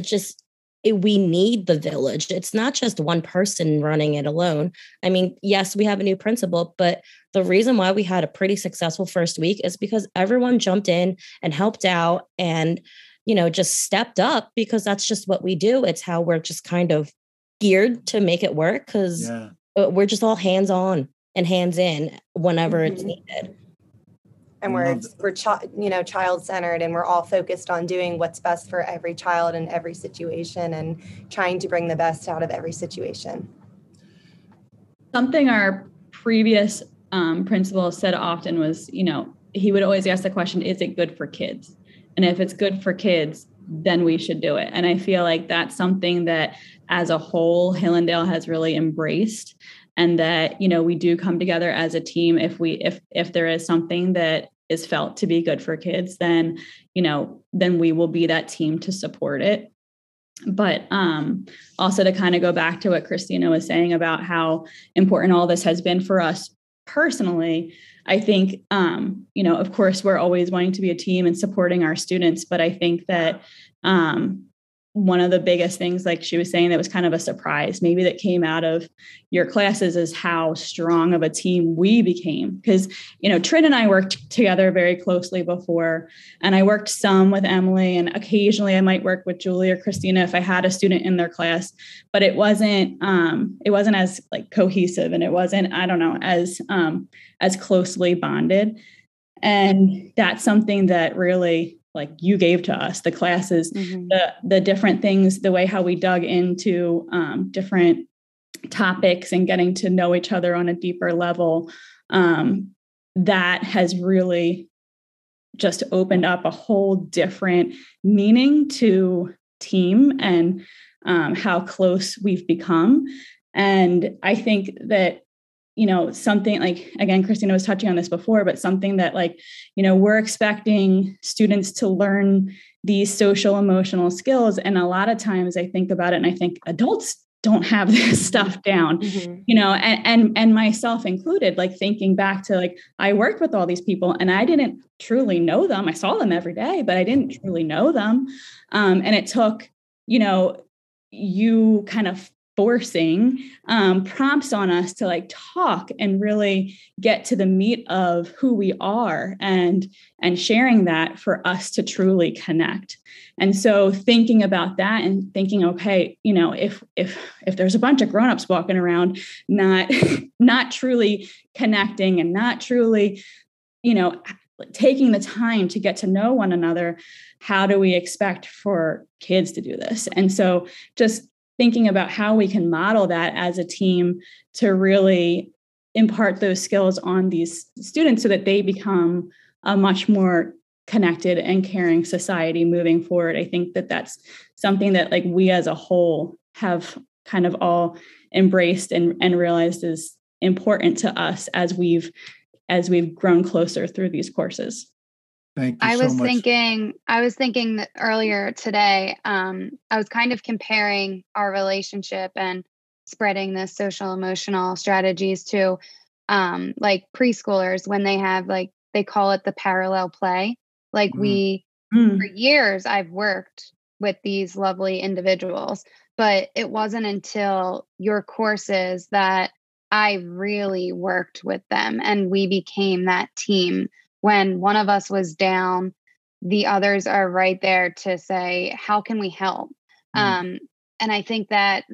just 0.00 0.43
it, 0.84 1.02
we 1.02 1.18
need 1.18 1.66
the 1.66 1.78
village. 1.78 2.30
It's 2.30 2.54
not 2.54 2.74
just 2.74 3.00
one 3.00 3.22
person 3.22 3.80
running 3.80 4.14
it 4.14 4.26
alone. 4.26 4.72
I 5.02 5.10
mean, 5.10 5.36
yes, 5.42 5.74
we 5.74 5.84
have 5.84 5.98
a 5.98 6.04
new 6.04 6.16
principal, 6.16 6.74
but 6.78 7.02
the 7.32 7.42
reason 7.42 7.76
why 7.76 7.90
we 7.92 8.02
had 8.02 8.22
a 8.22 8.28
pretty 8.28 8.56
successful 8.56 9.06
first 9.06 9.38
week 9.38 9.60
is 9.64 9.76
because 9.76 10.06
everyone 10.14 10.58
jumped 10.58 10.88
in 10.88 11.16
and 11.42 11.54
helped 11.54 11.84
out 11.84 12.28
and, 12.38 12.80
you 13.26 13.34
know, 13.34 13.48
just 13.48 13.82
stepped 13.82 14.20
up 14.20 14.50
because 14.54 14.84
that's 14.84 15.06
just 15.06 15.26
what 15.26 15.42
we 15.42 15.54
do. 15.54 15.84
It's 15.84 16.02
how 16.02 16.20
we're 16.20 16.38
just 16.38 16.64
kind 16.64 16.92
of 16.92 17.10
geared 17.60 18.06
to 18.08 18.20
make 18.20 18.42
it 18.42 18.54
work 18.54 18.86
because 18.86 19.28
yeah. 19.28 19.48
we're 19.74 20.06
just 20.06 20.22
all 20.22 20.36
hands 20.36 20.70
on 20.70 21.08
and 21.34 21.46
hands 21.46 21.78
in 21.78 22.18
whenever 22.34 22.78
mm-hmm. 22.78 22.92
it's 22.92 23.02
needed 23.02 23.56
and 24.64 24.72
we're 24.74 25.00
we're 25.18 25.32
chi- 25.32 25.68
you 25.78 25.90
know 25.90 26.02
child 26.02 26.44
centered 26.44 26.82
and 26.82 26.92
we're 26.92 27.04
all 27.04 27.22
focused 27.22 27.70
on 27.70 27.86
doing 27.86 28.18
what's 28.18 28.40
best 28.40 28.70
for 28.70 28.82
every 28.82 29.14
child 29.14 29.54
in 29.54 29.68
every 29.68 29.94
situation 29.94 30.74
and 30.74 31.02
trying 31.30 31.58
to 31.58 31.68
bring 31.68 31.86
the 31.86 31.96
best 31.96 32.28
out 32.28 32.42
of 32.42 32.50
every 32.50 32.72
situation. 32.72 33.48
Something 35.12 35.48
our 35.48 35.86
previous 36.10 36.82
um, 37.12 37.44
principal 37.44 37.92
said 37.92 38.14
often 38.14 38.58
was 38.58 38.88
you 38.92 39.04
know 39.04 39.32
he 39.52 39.70
would 39.70 39.82
always 39.82 40.06
ask 40.06 40.22
the 40.22 40.30
question 40.30 40.62
is 40.62 40.80
it 40.80 40.96
good 40.96 41.16
for 41.16 41.26
kids? 41.26 41.76
And 42.16 42.24
if 42.24 42.40
it's 42.40 42.52
good 42.52 42.82
for 42.82 42.92
kids 42.92 43.46
then 43.66 44.04
we 44.04 44.18
should 44.18 44.42
do 44.42 44.56
it. 44.56 44.68
And 44.72 44.84
i 44.84 44.98
feel 44.98 45.22
like 45.22 45.48
that's 45.48 45.74
something 45.74 46.26
that 46.26 46.58
as 46.88 47.08
a 47.08 47.16
whole 47.16 47.72
hillendale 47.72 48.26
has 48.26 48.46
really 48.46 48.76
embraced 48.76 49.56
and 49.96 50.18
that 50.18 50.60
you 50.60 50.68
know 50.68 50.82
we 50.82 50.94
do 50.94 51.16
come 51.16 51.38
together 51.38 51.70
as 51.70 51.94
a 51.94 52.00
team 52.00 52.38
if 52.38 52.58
we 52.58 52.72
if 52.72 53.00
if 53.10 53.32
there 53.32 53.46
is 53.46 53.64
something 53.64 54.12
that 54.14 54.48
is 54.68 54.86
felt 54.86 55.16
to 55.18 55.26
be 55.26 55.42
good 55.42 55.62
for 55.62 55.76
kids 55.76 56.16
then 56.18 56.58
you 56.94 57.02
know 57.02 57.42
then 57.52 57.78
we 57.78 57.92
will 57.92 58.08
be 58.08 58.26
that 58.26 58.48
team 58.48 58.78
to 58.80 58.92
support 58.92 59.42
it. 59.42 59.70
But 60.46 60.82
um 60.90 61.46
also 61.78 62.02
to 62.02 62.12
kind 62.12 62.34
of 62.34 62.40
go 62.40 62.52
back 62.52 62.80
to 62.80 62.90
what 62.90 63.04
christina 63.04 63.50
was 63.50 63.66
saying 63.66 63.92
about 63.92 64.22
how 64.22 64.66
important 64.96 65.32
all 65.32 65.46
this 65.46 65.62
has 65.62 65.80
been 65.80 66.00
for 66.00 66.20
us 66.20 66.50
personally 66.86 67.72
i 68.06 68.18
think 68.18 68.60
um 68.70 69.24
you 69.34 69.44
know 69.44 69.56
of 69.56 69.72
course 69.72 70.02
we're 70.02 70.18
always 70.18 70.50
wanting 70.50 70.72
to 70.72 70.82
be 70.82 70.90
a 70.90 70.94
team 70.94 71.24
and 71.24 71.38
supporting 71.38 71.84
our 71.84 71.96
students 71.96 72.44
but 72.44 72.60
i 72.60 72.68
think 72.68 73.06
that 73.06 73.42
um 73.84 74.44
one 74.94 75.20
of 75.20 75.30
the 75.30 75.38
biggest 75.38 75.76
things 75.76 76.06
like 76.06 76.22
she 76.22 76.38
was 76.38 76.50
saying 76.50 76.70
that 76.70 76.78
was 76.78 76.88
kind 76.88 77.04
of 77.04 77.12
a 77.12 77.18
surprise 77.18 77.82
maybe 77.82 78.02
that 78.02 78.16
came 78.16 78.42
out 78.42 78.64
of 78.64 78.88
your 79.30 79.44
classes 79.44 79.96
is 79.96 80.14
how 80.14 80.54
strong 80.54 81.12
of 81.12 81.22
a 81.22 81.28
team 81.28 81.74
we 81.76 82.00
became. 82.00 82.56
Because 82.56 82.88
you 83.20 83.28
know 83.28 83.38
trin 83.38 83.64
and 83.64 83.74
i 83.74 83.86
worked 83.86 84.30
together 84.30 84.70
very 84.70 84.96
closely 84.96 85.42
before 85.42 86.08
and 86.40 86.54
i 86.54 86.62
worked 86.62 86.88
some 86.88 87.30
with 87.30 87.44
emily 87.44 87.96
and 87.96 88.14
occasionally 88.16 88.76
i 88.76 88.80
might 88.80 89.02
work 89.02 89.24
with 89.26 89.38
julie 89.38 89.70
or 89.70 89.76
christina 89.76 90.22
if 90.22 90.34
i 90.34 90.40
had 90.40 90.64
a 90.64 90.70
student 90.70 91.02
in 91.02 91.16
their 91.16 91.28
class 91.28 91.72
but 92.12 92.22
it 92.22 92.36
wasn't 92.36 93.02
um 93.02 93.58
it 93.64 93.70
wasn't 93.70 93.96
as 93.96 94.20
like 94.32 94.50
cohesive 94.50 95.12
and 95.12 95.22
it 95.22 95.32
wasn't 95.32 95.72
i 95.72 95.86
don't 95.86 95.98
know 95.98 96.18
as 96.22 96.60
um 96.68 97.08
as 97.44 97.56
closely 97.56 98.14
bonded. 98.14 98.80
And 99.42 100.12
that's 100.16 100.42
something 100.42 100.86
that 100.86 101.16
really 101.16 101.78
like 101.94 102.10
you 102.18 102.36
gave 102.36 102.62
to 102.62 102.72
us 102.72 103.00
the 103.00 103.12
classes 103.12 103.72
mm-hmm. 103.72 104.08
the 104.08 104.34
the 104.42 104.60
different 104.60 105.00
things 105.00 105.40
the 105.40 105.52
way 105.52 105.64
how 105.64 105.80
we 105.82 105.94
dug 105.94 106.24
into 106.24 107.06
um, 107.12 107.48
different 107.50 108.06
topics 108.70 109.32
and 109.32 109.46
getting 109.46 109.74
to 109.74 109.90
know 109.90 110.14
each 110.14 110.32
other 110.32 110.54
on 110.54 110.68
a 110.68 110.74
deeper 110.74 111.12
level 111.12 111.70
um, 112.10 112.70
that 113.14 113.62
has 113.62 113.98
really 114.00 114.68
just 115.56 115.82
opened 115.92 116.24
up 116.24 116.44
a 116.44 116.50
whole 116.50 116.96
different 116.96 117.74
meaning 118.02 118.68
to 118.68 119.32
team 119.60 120.12
and 120.18 120.64
um, 121.06 121.34
how 121.34 121.60
close 121.60 122.18
we've 122.18 122.46
become 122.46 123.04
and 123.54 124.10
i 124.22 124.34
think 124.34 124.70
that 124.80 125.20
you 125.76 125.86
know 125.86 126.10
something 126.12 126.60
like 126.60 126.92
again 127.00 127.22
christina 127.22 127.52
was 127.52 127.64
touching 127.64 127.88
on 127.88 127.96
this 127.96 128.08
before 128.08 128.44
but 128.44 128.58
something 128.58 128.96
that 128.96 129.14
like 129.14 129.40
you 129.74 129.82
know 129.82 129.94
we're 129.94 130.18
expecting 130.18 131.16
students 131.22 131.72
to 131.72 131.88
learn 131.88 132.54
these 132.84 133.12
social 133.12 133.58
emotional 133.58 134.10
skills. 134.10 134.58
And 134.58 134.76
a 134.76 134.86
lot 134.86 135.08
of 135.08 135.18
times 135.18 135.56
i 135.56 135.66
think 135.66 135.90
about 135.90 136.12
it 136.12 136.16
and 136.16 136.26
i 136.26 136.32
think 136.32 136.58
adults 136.66 137.16
don't 137.42 137.64
have 137.66 137.90
this 137.92 138.24
stuff 138.24 138.62
down 138.62 138.98
mm-hmm. 138.98 139.42
you 139.46 139.54
know 139.54 139.72
and, 139.74 140.06
and 140.06 140.38
and 140.38 140.54
myself 140.54 141.04
included 141.04 141.58
like 141.58 141.76
thinking 141.76 142.16
back 142.16 142.42
to 142.44 142.56
like 142.56 142.78
i 142.98 143.12
worked 143.12 143.40
with 143.40 143.54
all 143.54 143.66
these 143.66 143.80
people 143.80 144.16
and 144.18 144.30
i 144.30 144.44
didn't 144.44 144.82
truly 145.00 145.40
know 145.40 145.66
them. 145.66 145.88
I 145.88 145.92
saw 145.92 146.14
them 146.14 146.32
every 146.32 146.54
day 146.54 146.82
but 146.82 146.96
i 146.96 147.04
didn't 147.04 147.40
truly 147.40 147.64
know 147.64 147.92
them. 147.92 148.26
Um, 148.72 149.02
and 149.04 149.14
it 149.14 149.26
took 149.26 149.68
you 150.06 150.18
know 150.18 150.64
you 151.10 151.84
kind 151.86 152.08
of 152.08 152.30
forcing 152.56 153.38
um, 153.66 154.04
prompts 154.04 154.52
on 154.52 154.70
us 154.70 154.92
to 154.94 155.06
like 155.06 155.26
talk 155.28 155.90
and 155.98 156.20
really 156.20 156.78
get 157.00 157.24
to 157.26 157.36
the 157.36 157.46
meat 157.46 157.86
of 157.88 158.28
who 158.38 158.54
we 158.54 158.72
are 158.80 159.36
and 159.40 159.86
and 160.20 160.38
sharing 160.38 160.84
that 160.84 161.18
for 161.18 161.46
us 161.46 161.70
to 161.72 161.82
truly 161.82 162.32
connect. 162.32 162.98
And 163.38 163.56
so 163.56 163.90
thinking 163.90 164.42
about 164.42 164.76
that 164.76 165.02
and 165.02 165.32
thinking 165.34 165.64
okay 165.64 166.16
you 166.22 166.32
know 166.32 166.52
if 166.52 166.82
if 166.96 167.18
if 167.46 167.56
there's 167.56 167.74
a 167.74 167.80
bunch 167.80 168.02
of 168.02 168.10
grown-ups 168.10 168.48
walking 168.48 168.76
around 168.76 169.18
not 169.48 169.90
not 170.38 170.70
truly 170.70 171.28
connecting 171.54 172.20
and 172.20 172.32
not 172.32 172.60
truly 172.60 173.22
you 173.82 173.94
know 173.94 174.22
taking 174.72 175.10
the 175.10 175.18
time 175.18 175.66
to 175.66 175.80
get 175.80 175.96
to 175.96 176.06
know 176.06 176.32
one 176.32 176.52
another 176.52 176.96
how 177.44 177.66
do 177.66 177.78
we 177.78 177.94
expect 177.94 178.46
for 178.46 179.04
kids 179.20 179.52
to 179.52 179.60
do 179.60 179.76
this? 179.76 180.08
And 180.14 180.32
so 180.32 180.66
just 180.96 181.28
thinking 181.56 181.88
about 181.88 182.10
how 182.10 182.34
we 182.34 182.48
can 182.48 182.70
model 182.70 183.06
that 183.06 183.32
as 183.36 183.58
a 183.58 183.64
team 183.64 184.20
to 184.54 184.74
really 184.74 185.50
impart 185.94 186.40
those 186.40 186.60
skills 186.62 186.98
on 186.98 187.30
these 187.30 187.66
students 187.78 188.22
so 188.22 188.28
that 188.28 188.44
they 188.44 188.62
become 188.62 189.30
a 189.62 189.76
much 189.76 190.08
more 190.08 190.54
connected 190.86 191.38
and 191.38 191.64
caring 191.64 192.04
society 192.04 192.64
moving 192.64 193.02
forward. 193.02 193.36
I 193.36 193.44
think 193.44 193.74
that 193.74 193.88
that's 193.88 194.18
something 194.56 194.92
that 194.94 195.10
like 195.10 195.24
we 195.24 195.50
as 195.50 195.66
a 195.66 195.74
whole 195.74 196.36
have 196.54 196.98
kind 197.24 197.46
of 197.46 197.56
all 197.60 197.96
embraced 198.34 198.92
and, 198.92 199.14
and 199.20 199.38
realized 199.38 199.84
is 199.84 200.16
important 200.40 200.98
to 200.98 201.18
us 201.18 201.48
as 201.54 201.72
we've 201.72 202.10
as 202.68 202.90
we've 202.90 203.14
grown 203.14 203.44
closer 203.44 203.86
through 203.86 204.10
these 204.10 204.30
courses 204.30 204.90
Thank 205.56 205.82
you 205.82 205.88
I 205.88 205.96
so 205.96 206.04
was 206.04 206.14
much. 206.14 206.28
thinking, 206.28 206.94
I 207.06 207.20
was 207.20 207.34
thinking 207.34 207.76
that 207.76 207.90
earlier 207.96 208.52
today, 208.52 209.16
um, 209.24 209.70
I 209.90 209.96
was 209.96 210.08
kind 210.08 210.32
of 210.32 210.42
comparing 210.42 211.22
our 211.34 211.50
relationship 211.52 212.32
and 212.34 212.64
spreading 213.06 213.54
the 213.54 213.66
social 213.66 214.12
emotional 214.12 214.76
strategies 214.76 215.44
to 215.44 215.78
um, 216.28 216.74
like 216.78 217.04
preschoolers 217.16 217.86
when 217.86 218.02
they 218.02 218.18
have 218.18 218.46
like, 218.48 218.70
they 218.94 219.04
call 219.04 219.32
it 219.32 219.44
the 219.44 219.52
parallel 219.52 220.10
play. 220.10 220.56
Like 220.92 221.12
Mm. 221.12 221.20
we, 221.20 221.64
Mm. 221.94 222.18
for 222.18 222.26
years, 222.26 222.86
I've 222.86 223.10
worked 223.10 223.72
with 224.00 224.16
these 224.24 224.56
lovely 224.56 224.98
individuals, 224.98 225.84
but 226.16 226.48
it 226.56 226.68
wasn't 226.68 227.06
until 227.06 227.86
your 227.98 228.22
courses 228.22 229.06
that 229.12 229.52
I 229.92 230.14
really 230.14 230.92
worked 230.92 231.44
with 231.44 231.62
them 231.70 232.00
and 232.02 232.30
we 232.30 232.48
became 232.48 233.04
that 233.04 233.28
team. 233.36 233.88
When 234.24 234.58
one 234.58 234.76
of 234.76 234.88
us 234.88 235.10
was 235.10 235.34
down, 235.34 235.92
the 236.40 236.64
others 236.64 237.06
are 237.06 237.30
right 237.30 237.60
there 237.60 237.90
to 238.04 238.16
say, 238.16 238.74
How 238.74 239.02
can 239.02 239.18
we 239.18 239.28
help? 239.28 239.68
Mm. 240.16 240.20
Um, 240.22 240.58
and 240.98 241.12
I 241.12 241.20
think 241.20 241.50
that 241.50 241.84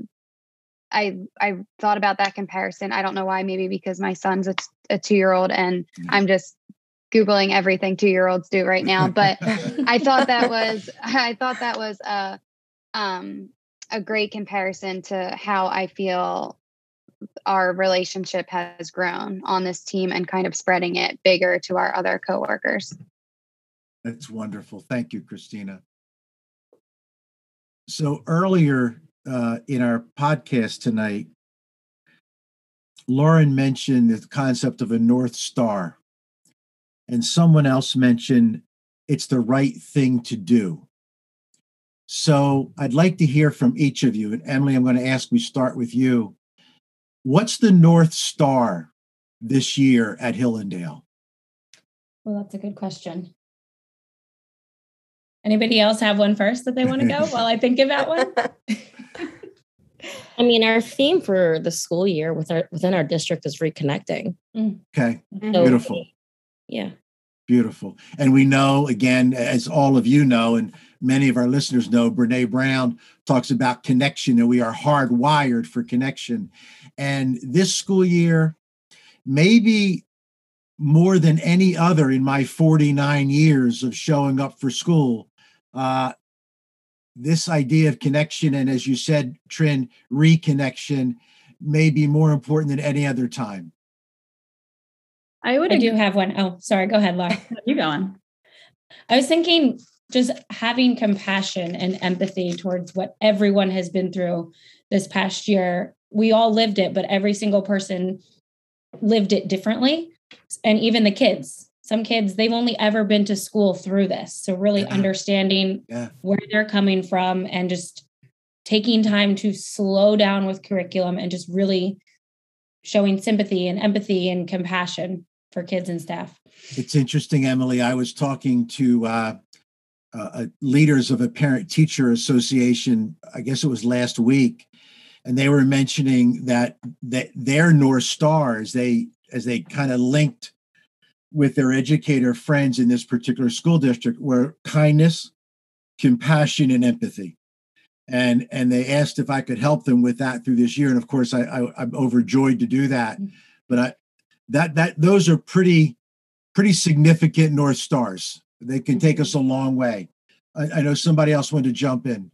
I 0.93 1.17
I 1.41 1.55
thought 1.81 1.99
about 1.99 2.19
that 2.19 2.37
comparison. 2.37 2.93
I 2.93 3.03
don't 3.03 3.17
know 3.17 3.25
why, 3.25 3.43
maybe 3.43 3.67
because 3.67 3.99
my 3.99 4.13
son's 4.13 4.47
a, 4.47 4.55
a 4.89 4.97
two 4.97 5.17
year 5.17 5.33
old 5.33 5.51
and 5.51 5.87
Yeah. 5.99 6.11
I'm 6.11 6.29
just 6.29 6.57
Googling 7.13 7.51
everything 7.53 7.97
two 7.97 8.09
year 8.09 8.29
olds 8.29 8.49
do 8.49 8.65
right 8.65 8.85
now. 8.85 9.09
But 9.21 9.39
I 9.43 9.99
thought 9.99 10.29
that 10.29 10.49
was 10.49 10.89
I 11.03 11.35
thought 11.35 11.59
that 11.59 11.79
was 11.79 12.01
a 12.01 12.39
um 12.95 13.49
a 13.91 14.01
great 14.01 14.31
comparison 14.31 15.03
to 15.03 15.37
how 15.37 15.67
I 15.67 15.89
feel 15.89 16.60
our 17.47 17.73
relationship 17.73 18.49
has 18.51 18.91
grown 18.91 19.43
on 19.45 19.65
this 19.65 19.85
team 19.85 20.13
and 20.13 20.27
kind 20.27 20.47
of 20.47 20.55
spreading 20.55 20.97
it 20.97 21.19
bigger 21.23 21.59
to 21.61 21.77
our 21.77 21.95
other 21.95 22.21
coworkers. 22.25 22.97
That's 24.05 24.31
wonderful. 24.31 24.81
Thank 24.81 25.13
you, 25.13 25.21
Christina. 25.21 25.83
So 27.89 28.23
earlier 28.27 29.01
uh, 29.29 29.59
in 29.69 29.83
our 29.83 30.05
podcast 30.19 30.81
tonight, 30.81 31.27
Lauren 33.09 33.55
mentioned 33.55 34.11
the 34.11 34.27
concept 34.29 34.81
of 34.81 34.93
a 34.93 34.99
North 34.99 35.35
Star, 35.35 35.99
and 37.09 37.25
someone 37.25 37.67
else 37.67 37.97
mentioned 37.97 38.63
it's 39.09 39.27
the 39.27 39.41
right 39.41 39.77
thing 39.77 40.23
to 40.23 40.37
do. 40.37 40.87
So 42.07 42.73
I'd 42.79 42.95
like 42.95 43.19
to 43.19 43.27
hear 43.27 43.51
from 43.51 43.75
each 43.77 44.03
of 44.05 44.15
you. 44.15 44.33
And 44.33 44.43
Emily, 44.45 44.75
I'm 44.75 44.85
going 44.85 44.97
to 44.97 45.07
ask 45.07 45.31
we 45.31 45.39
start 45.39 45.77
with 45.77 45.95
you. 45.95 46.37
What's 47.23 47.59
the 47.59 47.71
North 47.71 48.13
Star 48.13 48.91
this 49.41 49.77
year 49.77 50.17
at 50.21 50.35
Hillendale? 50.35 51.03
Well, 52.25 52.43
that's 52.43 52.55
a 52.55 52.59
good 52.59 52.77
question. 52.77 53.35
Anybody 55.45 55.81
else 55.81 56.01
have 56.01 56.19
one 56.19 56.37
first 56.37 56.65
that 56.67 56.75
they 56.75 56.85
want 56.85 57.01
to 57.01 57.09
go 57.09 57.27
while 57.27 57.47
I 57.47 57.57
think 57.57 57.79
about 57.79 58.09
one? 58.09 58.33
I 60.39 60.43
mean, 60.43 60.65
our 60.65 60.81
theme 60.81 61.21
for 61.21 61.59
the 61.59 61.71
school 61.71 62.07
year 62.07 62.33
with 62.33 62.51
our 62.51 62.69
within 62.73 62.95
our 62.95 63.05
district 63.05 63.45
is 63.47 63.59
reconnecting. 63.59 64.37
Mm. 64.57 64.81
Okay, 64.97 65.23
So, 65.41 65.63
beautiful. 65.63 66.07
Yeah. 66.69 66.91
Beautiful. 67.47 67.99
And 68.19 68.33
we 68.33 68.45
know, 68.45 68.87
again, 68.87 69.35
as 69.35 69.67
all 69.67 69.97
of 69.97 70.07
you 70.07 70.25
know, 70.25 70.55
and 70.55 70.73
many 71.01 71.29
of 71.29 71.37
our 71.37 71.49
listeners 71.49 71.91
know, 71.91 72.11
Brene 72.11 72.51
Brown 72.51 72.99
talks 73.27 73.51
about 73.51 73.83
connection, 73.83 74.39
and 74.39 74.49
we 74.49 74.61
are 74.61 74.73
hardwired 74.73 75.67
for 75.67 75.83
connection. 75.83 76.51
And 76.99 77.39
this 77.43 77.75
school 77.75 78.05
year, 78.05 78.57
maybe 79.25 80.05
more 80.79 81.19
than 81.19 81.39
any 81.41 81.77
other 81.77 82.11
in 82.11 82.25
my 82.25 82.45
49 82.45 83.31
years 83.31 83.83
of 83.83 83.95
showing 83.95 84.41
up 84.41 84.59
for 84.59 84.71
school, 84.71 85.29
uh, 85.75 86.13
this 87.17 87.49
idea 87.49 87.89
of 87.89 87.99
connection, 87.99 88.55
and 88.55 88.71
as 88.71 88.87
you 88.87 88.97
said, 88.97 89.37
Trin, 89.49 89.89
reconnection, 90.13 91.17
may 91.61 91.91
be 91.91 92.07
more 92.07 92.31
important 92.31 92.71
than 92.71 92.81
any 92.81 93.07
other 93.07 93.29
time. 93.29 93.73
I 95.43 95.59
would 95.59 95.73
I 95.73 95.79
do 95.79 95.93
have 95.93 96.15
one. 96.15 96.39
Oh, 96.39 96.57
sorry. 96.61 96.87
Go 96.87 96.97
ahead, 96.97 97.17
Laura. 97.17 97.37
You 97.67 97.75
going? 97.75 98.17
I 99.09 99.17
was 99.17 99.27
thinking 99.27 99.79
just 100.11 100.31
having 100.51 100.97
compassion 100.97 101.75
and 101.75 101.99
empathy 102.03 102.53
towards 102.53 102.95
what 102.95 103.17
everyone 103.21 103.71
has 103.71 103.89
been 103.89 104.13
through 104.13 104.53
this 104.91 105.07
past 105.07 105.49
year. 105.49 105.95
We 106.11 106.33
all 106.33 106.53
lived 106.53 106.79
it, 106.79 106.93
but 106.93 107.05
every 107.07 107.35
single 107.35 107.63
person 107.63 108.21
lived 109.01 109.33
it 109.33 109.49
differently. 109.49 110.13
And 110.65 110.79
even 110.81 111.05
the 111.05 111.11
kids, 111.11 111.71
some 111.83 112.03
kids, 112.05 112.35
they've 112.35 112.53
only 112.53 112.79
ever 112.79 113.05
been 113.05 113.25
to 113.27 113.37
school 113.37 113.75
through 113.75 114.09
this. 114.09 114.35
So, 114.35 114.55
really 114.55 114.83
Yeah. 114.83 114.89
understanding 114.89 115.85
Yeah. 115.89 116.11
where 116.23 116.39
they're 116.51 116.65
coming 116.69 117.03
from 117.03 117.47
and 117.51 117.71
just 117.71 118.05
taking 118.65 119.03
time 119.03 119.35
to 119.37 119.53
slow 119.53 120.17
down 120.17 120.47
with 120.47 120.63
curriculum 120.63 121.19
and 121.19 121.31
just 121.31 121.49
really 121.49 121.99
showing 122.83 123.21
sympathy 123.21 123.67
and 123.67 123.79
empathy 123.79 124.29
and 124.29 124.49
compassion 124.49 125.27
for 125.53 125.63
kids 125.63 125.89
and 125.89 126.01
staff. 126.01 126.39
It's 126.77 126.95
interesting, 126.95 127.45
Emily. 127.45 127.81
I 127.81 127.95
was 127.95 128.13
talking 128.13 128.67
to 128.69 129.07
uh, 129.07 129.37
uh, 130.13 130.47
leaders 130.61 131.11
of 131.11 131.21
a 131.21 131.29
parent 131.29 131.71
teacher 131.71 132.11
association, 132.11 133.17
I 133.35 133.41
guess 133.43 133.63
it 133.63 133.69
was 133.69 133.85
last 133.85 134.19
week, 134.19 134.67
and 135.25 135.37
they 135.37 135.49
were 135.49 135.65
mentioning 135.65 136.45
that 136.47 136.79
that 137.03 137.31
their 137.35 137.73
North 137.73 138.05
Star 138.05 138.59
as 138.59 138.73
they 138.73 139.09
as 139.33 139.45
they 139.45 139.61
kind 139.61 139.93
of 139.93 140.01
linked 140.01 140.53
with 141.33 141.55
their 141.55 141.73
educator 141.73 142.35
friends 142.35 142.79
in 142.79 142.89
this 142.89 143.05
particular 143.05 143.51
school 143.51 143.79
district 143.79 144.21
were 144.21 144.57
kindness, 144.65 145.31
compassion, 145.99 146.71
and 146.71 146.85
empathy. 146.85 147.37
And 148.09 148.49
and 148.51 148.73
they 148.73 148.89
asked 148.89 149.21
if 149.21 149.31
I 149.31 149.41
could 149.41 149.59
help 149.59 149.85
them 149.85 150.03
with 150.03 150.19
that 150.19 150.45
through 150.45 150.57
this 150.57 150.77
year. 150.77 150.89
And 150.89 150.99
of 150.99 151.07
course, 151.07 151.33
I, 151.33 151.43
I 151.43 151.73
I'm 151.83 151.95
overjoyed 151.95 152.59
to 152.61 152.67
do 152.67 152.89
that. 152.89 153.19
But 153.69 153.79
I 153.79 153.95
that 154.49 154.75
that 154.75 155.01
those 155.01 155.29
are 155.29 155.37
pretty 155.37 155.97
pretty 156.55 156.73
significant 156.73 157.53
north 157.53 157.77
stars. 157.77 158.43
They 158.61 158.81
can 158.81 158.99
take 158.99 159.21
us 159.21 159.35
a 159.35 159.39
long 159.39 159.77
way. 159.77 160.09
I, 160.55 160.71
I 160.77 160.81
know 160.83 160.95
somebody 160.95 161.33
else 161.33 161.53
wanted 161.53 161.69
to 161.69 161.73
jump 161.73 162.07
in. 162.07 162.31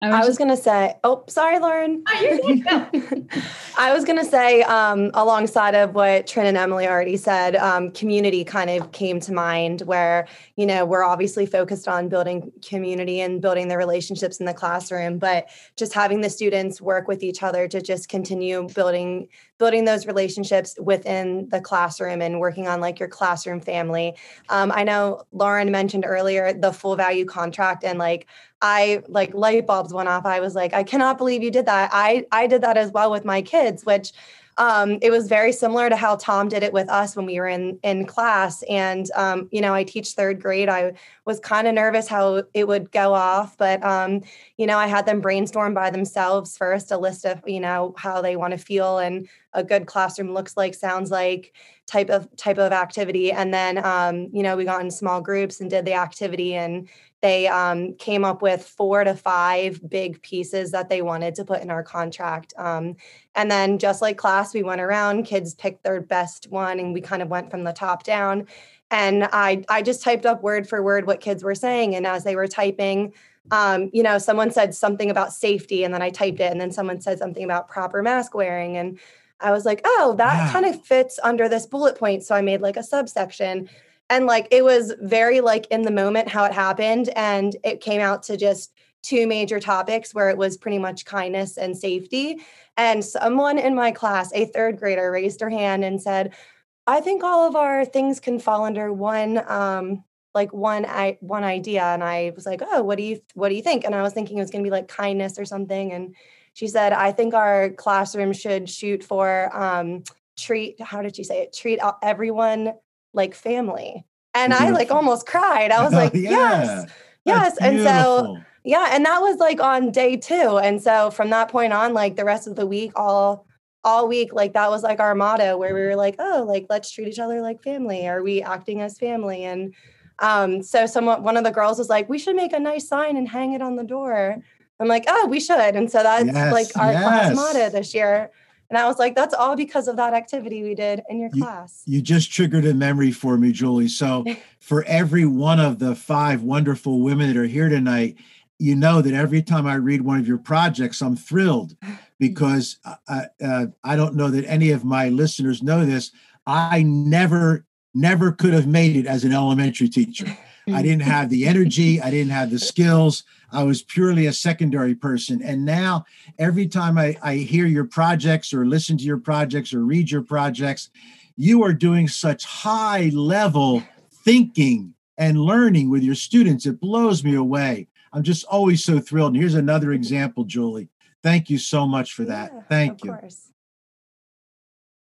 I 0.00 0.24
was 0.24 0.38
going 0.38 0.50
to 0.50 0.56
say, 0.56 0.94
oh, 1.02 1.24
sorry, 1.26 1.58
Lauren. 1.58 2.04
I 2.06 3.92
was 3.92 4.04
going 4.04 4.18
to 4.18 4.24
say, 4.24 4.62
um, 4.62 5.10
alongside 5.14 5.74
of 5.74 5.94
what 5.94 6.28
Trin 6.28 6.46
and 6.46 6.56
Emily 6.56 6.86
already 6.86 7.16
said, 7.16 7.56
um, 7.56 7.90
community 7.90 8.44
kind 8.44 8.70
of 8.70 8.92
came 8.92 9.18
to 9.20 9.32
mind 9.32 9.82
where, 9.82 10.28
you 10.54 10.66
know, 10.66 10.84
we're 10.84 11.02
obviously 11.02 11.46
focused 11.46 11.88
on 11.88 12.08
building 12.08 12.52
community 12.64 13.20
and 13.20 13.42
building 13.42 13.66
the 13.66 13.76
relationships 13.76 14.38
in 14.38 14.46
the 14.46 14.54
classroom, 14.54 15.18
but 15.18 15.48
just 15.76 15.92
having 15.92 16.20
the 16.20 16.30
students 16.30 16.80
work 16.80 17.08
with 17.08 17.24
each 17.24 17.42
other 17.42 17.66
to 17.66 17.80
just 17.82 18.08
continue 18.08 18.68
building 18.74 19.28
building 19.58 19.84
those 19.84 20.06
relationships 20.06 20.76
within 20.80 21.48
the 21.48 21.60
classroom 21.60 22.22
and 22.22 22.38
working 22.38 22.68
on 22.68 22.80
like 22.80 23.00
your 23.00 23.08
classroom 23.08 23.60
family. 23.60 24.14
Um, 24.48 24.70
I 24.72 24.84
know 24.84 25.24
Lauren 25.32 25.72
mentioned 25.72 26.04
earlier 26.06 26.52
the 26.52 26.72
full 26.72 26.94
value 26.94 27.24
contract 27.24 27.82
and 27.82 27.98
like 27.98 28.28
I 28.62 29.02
like 29.08 29.34
light 29.34 29.66
bulbs 29.66 29.87
went 29.92 30.08
off. 30.08 30.26
I 30.26 30.40
was 30.40 30.54
like, 30.54 30.74
I 30.74 30.82
cannot 30.82 31.18
believe 31.18 31.42
you 31.42 31.50
did 31.50 31.66
that. 31.66 31.90
I 31.92 32.26
I 32.32 32.46
did 32.46 32.62
that 32.62 32.76
as 32.76 32.90
well 32.92 33.10
with 33.10 33.24
my 33.24 33.42
kids, 33.42 33.84
which 33.84 34.12
um, 34.58 34.98
it 35.02 35.10
was 35.10 35.28
very 35.28 35.52
similar 35.52 35.88
to 35.88 35.96
how 35.96 36.16
Tom 36.16 36.48
did 36.48 36.64
it 36.64 36.72
with 36.72 36.88
us 36.88 37.14
when 37.14 37.26
we 37.26 37.38
were 37.38 37.46
in 37.46 37.78
in 37.82 38.06
class. 38.06 38.62
And 38.64 39.08
um, 39.14 39.48
you 39.52 39.60
know, 39.60 39.72
I 39.72 39.84
teach 39.84 40.10
third 40.10 40.42
grade. 40.42 40.68
I 40.68 40.92
was 41.28 41.38
kind 41.40 41.68
of 41.68 41.74
nervous 41.74 42.08
how 42.08 42.42
it 42.54 42.66
would 42.66 42.90
go 42.90 43.12
off, 43.12 43.54
but 43.58 43.84
um, 43.84 44.22
you 44.56 44.66
know, 44.66 44.78
I 44.78 44.86
had 44.86 45.04
them 45.04 45.20
brainstorm 45.20 45.74
by 45.74 45.90
themselves 45.90 46.56
first 46.56 46.90
a 46.90 46.96
list 46.96 47.26
of 47.26 47.42
you 47.46 47.60
know 47.60 47.94
how 47.98 48.22
they 48.22 48.34
want 48.34 48.52
to 48.52 48.58
feel 48.58 48.98
and 48.98 49.28
a 49.52 49.62
good 49.62 49.86
classroom 49.86 50.32
looks 50.32 50.56
like, 50.56 50.74
sounds 50.74 51.10
like, 51.10 51.52
type 51.86 52.08
of 52.08 52.34
type 52.36 52.56
of 52.56 52.72
activity, 52.72 53.30
and 53.30 53.52
then 53.52 53.76
um, 53.84 54.28
you 54.32 54.42
know 54.42 54.56
we 54.56 54.64
got 54.64 54.80
in 54.80 54.90
small 54.90 55.20
groups 55.20 55.60
and 55.60 55.68
did 55.68 55.84
the 55.84 55.92
activity 55.92 56.54
and 56.54 56.88
they 57.20 57.48
um, 57.48 57.94
came 57.94 58.24
up 58.24 58.42
with 58.42 58.64
four 58.64 59.02
to 59.02 59.14
five 59.14 59.80
big 59.88 60.22
pieces 60.22 60.70
that 60.70 60.88
they 60.88 61.02
wanted 61.02 61.34
to 61.34 61.44
put 61.44 61.60
in 61.60 61.70
our 61.70 61.82
contract. 61.82 62.54
Um, 62.56 62.96
and 63.34 63.50
then, 63.50 63.78
just 63.78 64.00
like 64.00 64.16
class, 64.16 64.54
we 64.54 64.62
went 64.62 64.80
around, 64.80 65.24
kids 65.24 65.54
picked 65.54 65.82
their 65.82 66.00
best 66.00 66.48
one, 66.50 66.78
and 66.78 66.94
we 66.94 67.00
kind 67.00 67.20
of 67.20 67.28
went 67.28 67.50
from 67.50 67.64
the 67.64 67.72
top 67.72 68.04
down. 68.04 68.46
And 68.90 69.24
I, 69.32 69.64
I 69.68 69.82
just 69.82 70.02
typed 70.02 70.26
up 70.26 70.42
word 70.42 70.68
for 70.68 70.82
word 70.82 71.06
what 71.06 71.20
kids 71.20 71.44
were 71.44 71.54
saying. 71.54 71.94
And 71.94 72.06
as 72.06 72.24
they 72.24 72.36
were 72.36 72.46
typing, 72.46 73.12
um, 73.50 73.90
you 73.92 74.02
know, 74.02 74.18
someone 74.18 74.50
said 74.50 74.74
something 74.74 75.10
about 75.10 75.32
safety, 75.32 75.84
and 75.84 75.92
then 75.94 76.02
I 76.02 76.10
typed 76.10 76.40
it, 76.40 76.50
and 76.52 76.60
then 76.60 76.70
someone 76.70 77.00
said 77.00 77.18
something 77.18 77.44
about 77.44 77.68
proper 77.68 78.02
mask 78.02 78.34
wearing. 78.34 78.76
And 78.76 78.98
I 79.40 79.52
was 79.52 79.64
like, 79.64 79.80
oh, 79.84 80.14
that 80.18 80.46
Wow. 80.46 80.52
kind 80.52 80.66
of 80.66 80.84
fits 80.84 81.18
under 81.22 81.48
this 81.48 81.66
bullet 81.66 81.98
point. 81.98 82.24
So 82.24 82.34
I 82.34 82.42
made 82.42 82.60
like 82.60 82.76
a 82.76 82.82
subsection 82.82 83.68
and 84.10 84.26
like 84.26 84.48
it 84.50 84.64
was 84.64 84.94
very 85.00 85.40
like 85.40 85.66
in 85.70 85.82
the 85.82 85.90
moment 85.90 86.28
how 86.28 86.44
it 86.44 86.52
happened 86.52 87.10
and 87.10 87.56
it 87.64 87.80
came 87.80 88.00
out 88.00 88.22
to 88.24 88.36
just 88.36 88.72
two 89.02 89.26
major 89.26 89.60
topics 89.60 90.14
where 90.14 90.28
it 90.28 90.36
was 90.36 90.56
pretty 90.56 90.78
much 90.78 91.04
kindness 91.04 91.56
and 91.56 91.76
safety 91.76 92.40
and 92.76 93.04
someone 93.04 93.58
in 93.58 93.74
my 93.74 93.90
class 93.92 94.32
a 94.34 94.46
third 94.46 94.78
grader 94.78 95.10
raised 95.10 95.40
her 95.40 95.50
hand 95.50 95.84
and 95.84 96.00
said 96.02 96.34
i 96.88 97.00
think 97.00 97.22
all 97.22 97.46
of 97.46 97.54
our 97.54 97.84
things 97.84 98.18
can 98.18 98.38
fall 98.38 98.64
under 98.64 98.92
one 98.92 99.42
um 99.48 100.04
like 100.38 100.52
one 100.52 100.84
I 100.86 101.18
one 101.20 101.42
idea 101.42 101.82
and 101.82 102.04
I 102.04 102.32
was 102.36 102.46
like, 102.46 102.62
"Oh, 102.64 102.82
what 102.82 102.96
do 102.96 103.02
you 103.02 103.20
what 103.34 103.48
do 103.48 103.56
you 103.56 103.62
think?" 103.62 103.84
And 103.84 103.94
I 103.94 104.02
was 104.02 104.12
thinking 104.12 104.38
it 104.38 104.40
was 104.40 104.50
going 104.50 104.62
to 104.62 104.68
be 104.68 104.70
like 104.78 104.86
kindness 104.86 105.38
or 105.38 105.44
something 105.44 105.92
and 105.92 106.14
she 106.54 106.68
said, 106.68 106.92
"I 106.92 107.12
think 107.12 107.34
our 107.34 107.70
classroom 107.70 108.32
should 108.32 108.70
shoot 108.70 109.02
for 109.02 109.50
um 109.56 110.04
treat 110.38 110.80
how 110.80 111.02
did 111.02 111.16
she 111.16 111.24
say 111.24 111.42
it? 111.42 111.52
Treat 111.52 111.80
everyone 112.02 112.74
like 113.12 113.34
family." 113.34 114.04
And 114.34 114.52
Beautiful. 114.52 114.74
I 114.74 114.78
like 114.78 114.90
almost 114.90 115.26
cried. 115.26 115.72
I 115.72 115.82
was 115.82 115.92
like, 116.02 116.14
yeah, 116.14 116.30
"Yes." 116.30 116.86
Yes. 117.24 117.58
And 117.58 117.80
so 117.80 118.38
yeah, 118.64 118.90
and 118.92 119.04
that 119.04 119.20
was 119.20 119.38
like 119.38 119.60
on 119.60 119.90
day 119.90 120.16
2. 120.16 120.58
And 120.58 120.80
so 120.80 121.10
from 121.10 121.30
that 121.30 121.48
point 121.48 121.72
on 121.72 121.94
like 121.94 122.16
the 122.16 122.24
rest 122.24 122.46
of 122.46 122.54
the 122.54 122.66
week 122.66 122.92
all 122.96 123.47
all 123.84 124.08
week 124.08 124.32
like 124.32 124.52
that 124.54 124.70
was 124.70 124.82
like 124.82 125.00
our 125.00 125.14
motto 125.14 125.56
where 125.56 125.74
we 125.74 125.80
were 125.80 125.96
like 125.96 126.16
oh 126.18 126.44
like 126.46 126.66
let's 126.68 126.90
treat 126.90 127.08
each 127.08 127.18
other 127.18 127.40
like 127.40 127.62
family 127.62 128.08
are 128.08 128.22
we 128.22 128.42
acting 128.42 128.80
as 128.80 128.98
family 128.98 129.44
and 129.44 129.74
um 130.18 130.62
so 130.62 130.84
someone 130.84 131.22
one 131.22 131.36
of 131.36 131.44
the 131.44 131.50
girls 131.50 131.78
was 131.78 131.88
like 131.88 132.08
we 132.08 132.18
should 132.18 132.36
make 132.36 132.52
a 132.52 132.58
nice 132.58 132.88
sign 132.88 133.16
and 133.16 133.28
hang 133.28 133.52
it 133.52 133.62
on 133.62 133.76
the 133.76 133.84
door 133.84 134.36
i'm 134.80 134.88
like 134.88 135.04
oh 135.06 135.26
we 135.26 135.38
should 135.38 135.76
and 135.76 135.90
so 135.90 136.02
that's 136.02 136.26
yes, 136.26 136.52
like 136.52 136.66
our 136.76 136.92
yes. 136.92 137.02
class 137.04 137.36
motto 137.36 137.70
this 137.70 137.94
year 137.94 138.30
and 138.70 138.76
I 138.76 138.86
was 138.86 138.98
like, 138.98 139.14
that's 139.14 139.32
all 139.32 139.56
because 139.56 139.88
of 139.88 139.96
that 139.96 140.12
activity 140.12 140.62
we 140.62 140.74
did 140.74 141.02
in 141.08 141.18
your 141.18 141.30
you, 141.32 141.42
class. 141.42 141.82
You 141.86 142.02
just 142.02 142.30
triggered 142.30 142.66
a 142.66 142.74
memory 142.74 143.12
for 143.12 143.38
me, 143.38 143.50
Julie. 143.50 143.88
So, 143.88 144.24
for 144.60 144.84
every 144.84 145.24
one 145.24 145.58
of 145.58 145.78
the 145.78 145.94
five 145.94 146.42
wonderful 146.42 147.00
women 147.00 147.28
that 147.28 147.36
are 147.38 147.46
here 147.46 147.70
tonight, 147.70 148.16
you 148.58 148.74
know 148.74 149.00
that 149.00 149.14
every 149.14 149.42
time 149.42 149.66
I 149.66 149.74
read 149.76 150.02
one 150.02 150.18
of 150.18 150.28
your 150.28 150.38
projects, 150.38 151.00
I'm 151.00 151.16
thrilled 151.16 151.76
because 152.18 152.78
I, 153.08 153.26
uh, 153.42 153.66
I 153.84 153.96
don't 153.96 154.14
know 154.14 154.30
that 154.30 154.44
any 154.46 154.70
of 154.70 154.84
my 154.84 155.08
listeners 155.08 155.62
know 155.62 155.84
this. 155.84 156.10
I 156.46 156.82
never, 156.82 157.66
never 157.94 158.32
could 158.32 158.52
have 158.52 158.66
made 158.66 158.96
it 158.96 159.06
as 159.06 159.24
an 159.24 159.32
elementary 159.32 159.88
teacher. 159.88 160.26
I 160.68 160.82
didn't 160.82 161.02
have 161.02 161.30
the 161.30 161.46
energy, 161.46 162.00
I 162.00 162.10
didn't 162.10 162.32
have 162.32 162.50
the 162.50 162.58
skills. 162.58 163.24
I 163.50 163.62
was 163.62 163.82
purely 163.82 164.26
a 164.26 164.32
secondary 164.32 164.94
person. 164.94 165.42
And 165.42 165.64
now, 165.64 166.04
every 166.38 166.66
time 166.66 166.98
I, 166.98 167.16
I 167.22 167.36
hear 167.36 167.66
your 167.66 167.86
projects 167.86 168.52
or 168.52 168.66
listen 168.66 168.98
to 168.98 169.04
your 169.04 169.18
projects 169.18 169.72
or 169.72 169.84
read 169.84 170.10
your 170.10 170.22
projects, 170.22 170.90
you 171.36 171.62
are 171.62 171.72
doing 171.72 172.08
such 172.08 172.44
high 172.44 173.10
level 173.14 173.82
thinking 174.24 174.92
and 175.16 175.40
learning 175.40 175.88
with 175.88 176.02
your 176.02 176.14
students. 176.14 176.66
It 176.66 176.80
blows 176.80 177.24
me 177.24 177.34
away. 177.34 177.88
I'm 178.12 178.22
just 178.22 178.44
always 178.44 178.84
so 178.84 179.00
thrilled. 179.00 179.32
And 179.32 179.40
here's 179.40 179.54
another 179.54 179.92
example, 179.92 180.44
Julie. 180.44 180.88
Thank 181.22 181.50
you 181.50 181.58
so 181.58 181.86
much 181.86 182.12
for 182.12 182.24
that. 182.24 182.52
Yeah, 182.54 182.62
Thank 182.68 183.04
you. 183.04 183.12
Course. 183.12 183.52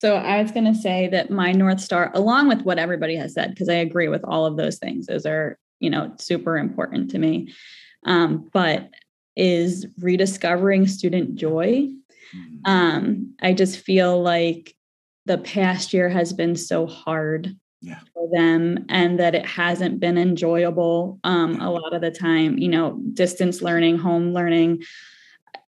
So 0.00 0.16
I 0.16 0.42
was 0.42 0.50
going 0.50 0.72
to 0.72 0.74
say 0.74 1.08
that 1.08 1.30
my 1.30 1.52
North 1.52 1.80
Star, 1.80 2.10
along 2.14 2.48
with 2.48 2.62
what 2.62 2.78
everybody 2.78 3.14
has 3.16 3.34
said, 3.34 3.50
because 3.50 3.68
I 3.68 3.74
agree 3.74 4.08
with 4.08 4.24
all 4.24 4.44
of 4.44 4.56
those 4.56 4.78
things, 4.78 5.06
those 5.06 5.24
are, 5.26 5.58
you 5.78 5.88
know, 5.88 6.12
super 6.18 6.58
important 6.58 7.10
to 7.12 7.18
me, 7.18 7.52
um, 8.04 8.50
but 8.52 8.90
is 9.36 9.86
rediscovering 10.00 10.88
student 10.88 11.36
joy. 11.36 11.88
Mm-hmm. 12.36 12.56
Um, 12.64 13.34
I 13.40 13.52
just 13.52 13.78
feel 13.78 14.20
like 14.20 14.74
the 15.26 15.38
past 15.38 15.92
year 15.92 16.08
has 16.08 16.32
been 16.32 16.56
so 16.56 16.86
hard 16.86 17.56
yeah. 17.80 18.00
for 18.14 18.28
them 18.32 18.84
and 18.88 19.18
that 19.18 19.34
it 19.34 19.46
hasn't 19.46 20.00
been 20.00 20.18
enjoyable 20.18 21.20
um, 21.24 21.60
a 21.60 21.70
lot 21.70 21.92
of 21.92 22.00
the 22.00 22.10
time 22.10 22.56
you 22.58 22.68
know 22.68 23.00
distance 23.12 23.60
learning 23.60 23.98
home 23.98 24.32
learning 24.32 24.82